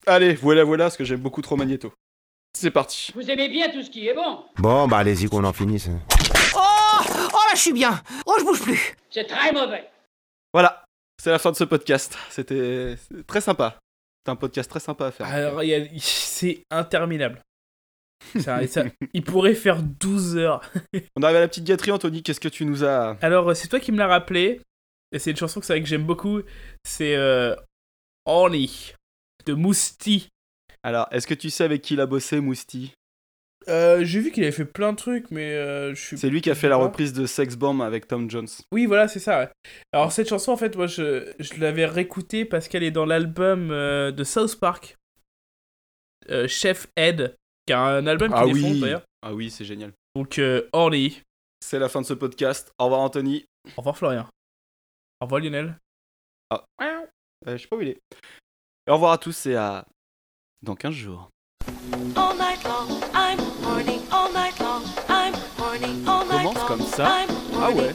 [0.07, 1.93] Allez, voilà, voilà, parce que j'aime beaucoup trop Magneto.
[2.55, 3.13] C'est parti.
[3.15, 5.89] Vous aimez bien tout ce qui est bon Bon, bah allez-y qu'on en finisse.
[6.57, 9.89] Oh Oh là, je suis bien Oh, je bouge plus C'est très mauvais
[10.53, 10.85] Voilà,
[11.23, 12.17] c'est la fin de ce podcast.
[12.31, 12.97] C'était
[13.27, 13.79] très sympa.
[14.25, 15.27] C'est un podcast très sympa à faire.
[15.27, 15.63] Alors,
[15.99, 17.41] c'est interminable.
[18.41, 20.61] Ça- ça- il pourrait faire 12 heures.
[21.17, 22.23] On arrive à la petite gâterie, Anthony.
[22.23, 24.61] Qu'est-ce que tu nous as Alors, c'est toi qui me l'as rappelé.
[25.13, 26.41] Et c'est une chanson que c'est vrai que j'aime beaucoup.
[26.85, 27.55] C'est euh,
[28.27, 28.93] Orly
[29.47, 30.29] de Mousti.
[30.89, 32.95] Alors, est-ce que tu sais avec qui il a bossé, Mousti?
[33.69, 36.17] Euh, J'ai vu qu'il avait fait plein de trucs, mais euh, je suis.
[36.17, 38.49] C'est lui qui a fait la reprise de Sex Bomb avec Tom Jones.
[38.73, 39.41] Oui, voilà, c'est ça.
[39.41, 39.49] ouais.
[39.93, 43.71] Alors, cette chanson, en fait, moi, je, je l'avais réécoutée parce qu'elle est dans l'album
[43.71, 44.97] euh, de South Park.
[46.47, 47.37] Chef Ed,
[47.67, 49.03] qui a un album qui Ah oui d'ailleurs.
[49.23, 49.93] Ah oui, c'est génial.
[50.17, 51.23] Donc, euh, Orly.
[51.61, 52.73] C'est la fin de ce podcast.
[52.79, 53.45] Au revoir, Anthony.
[53.77, 54.27] Au revoir, Florian.
[55.21, 55.77] Au revoir, Lionel.
[56.51, 56.65] Ah.
[57.47, 57.99] Je sais pas où il est.
[58.87, 59.85] Et au revoir à tous et à
[60.63, 61.31] dans 15 jours.
[66.31, 67.27] Commence comme ça.
[67.61, 67.95] Ah ouais.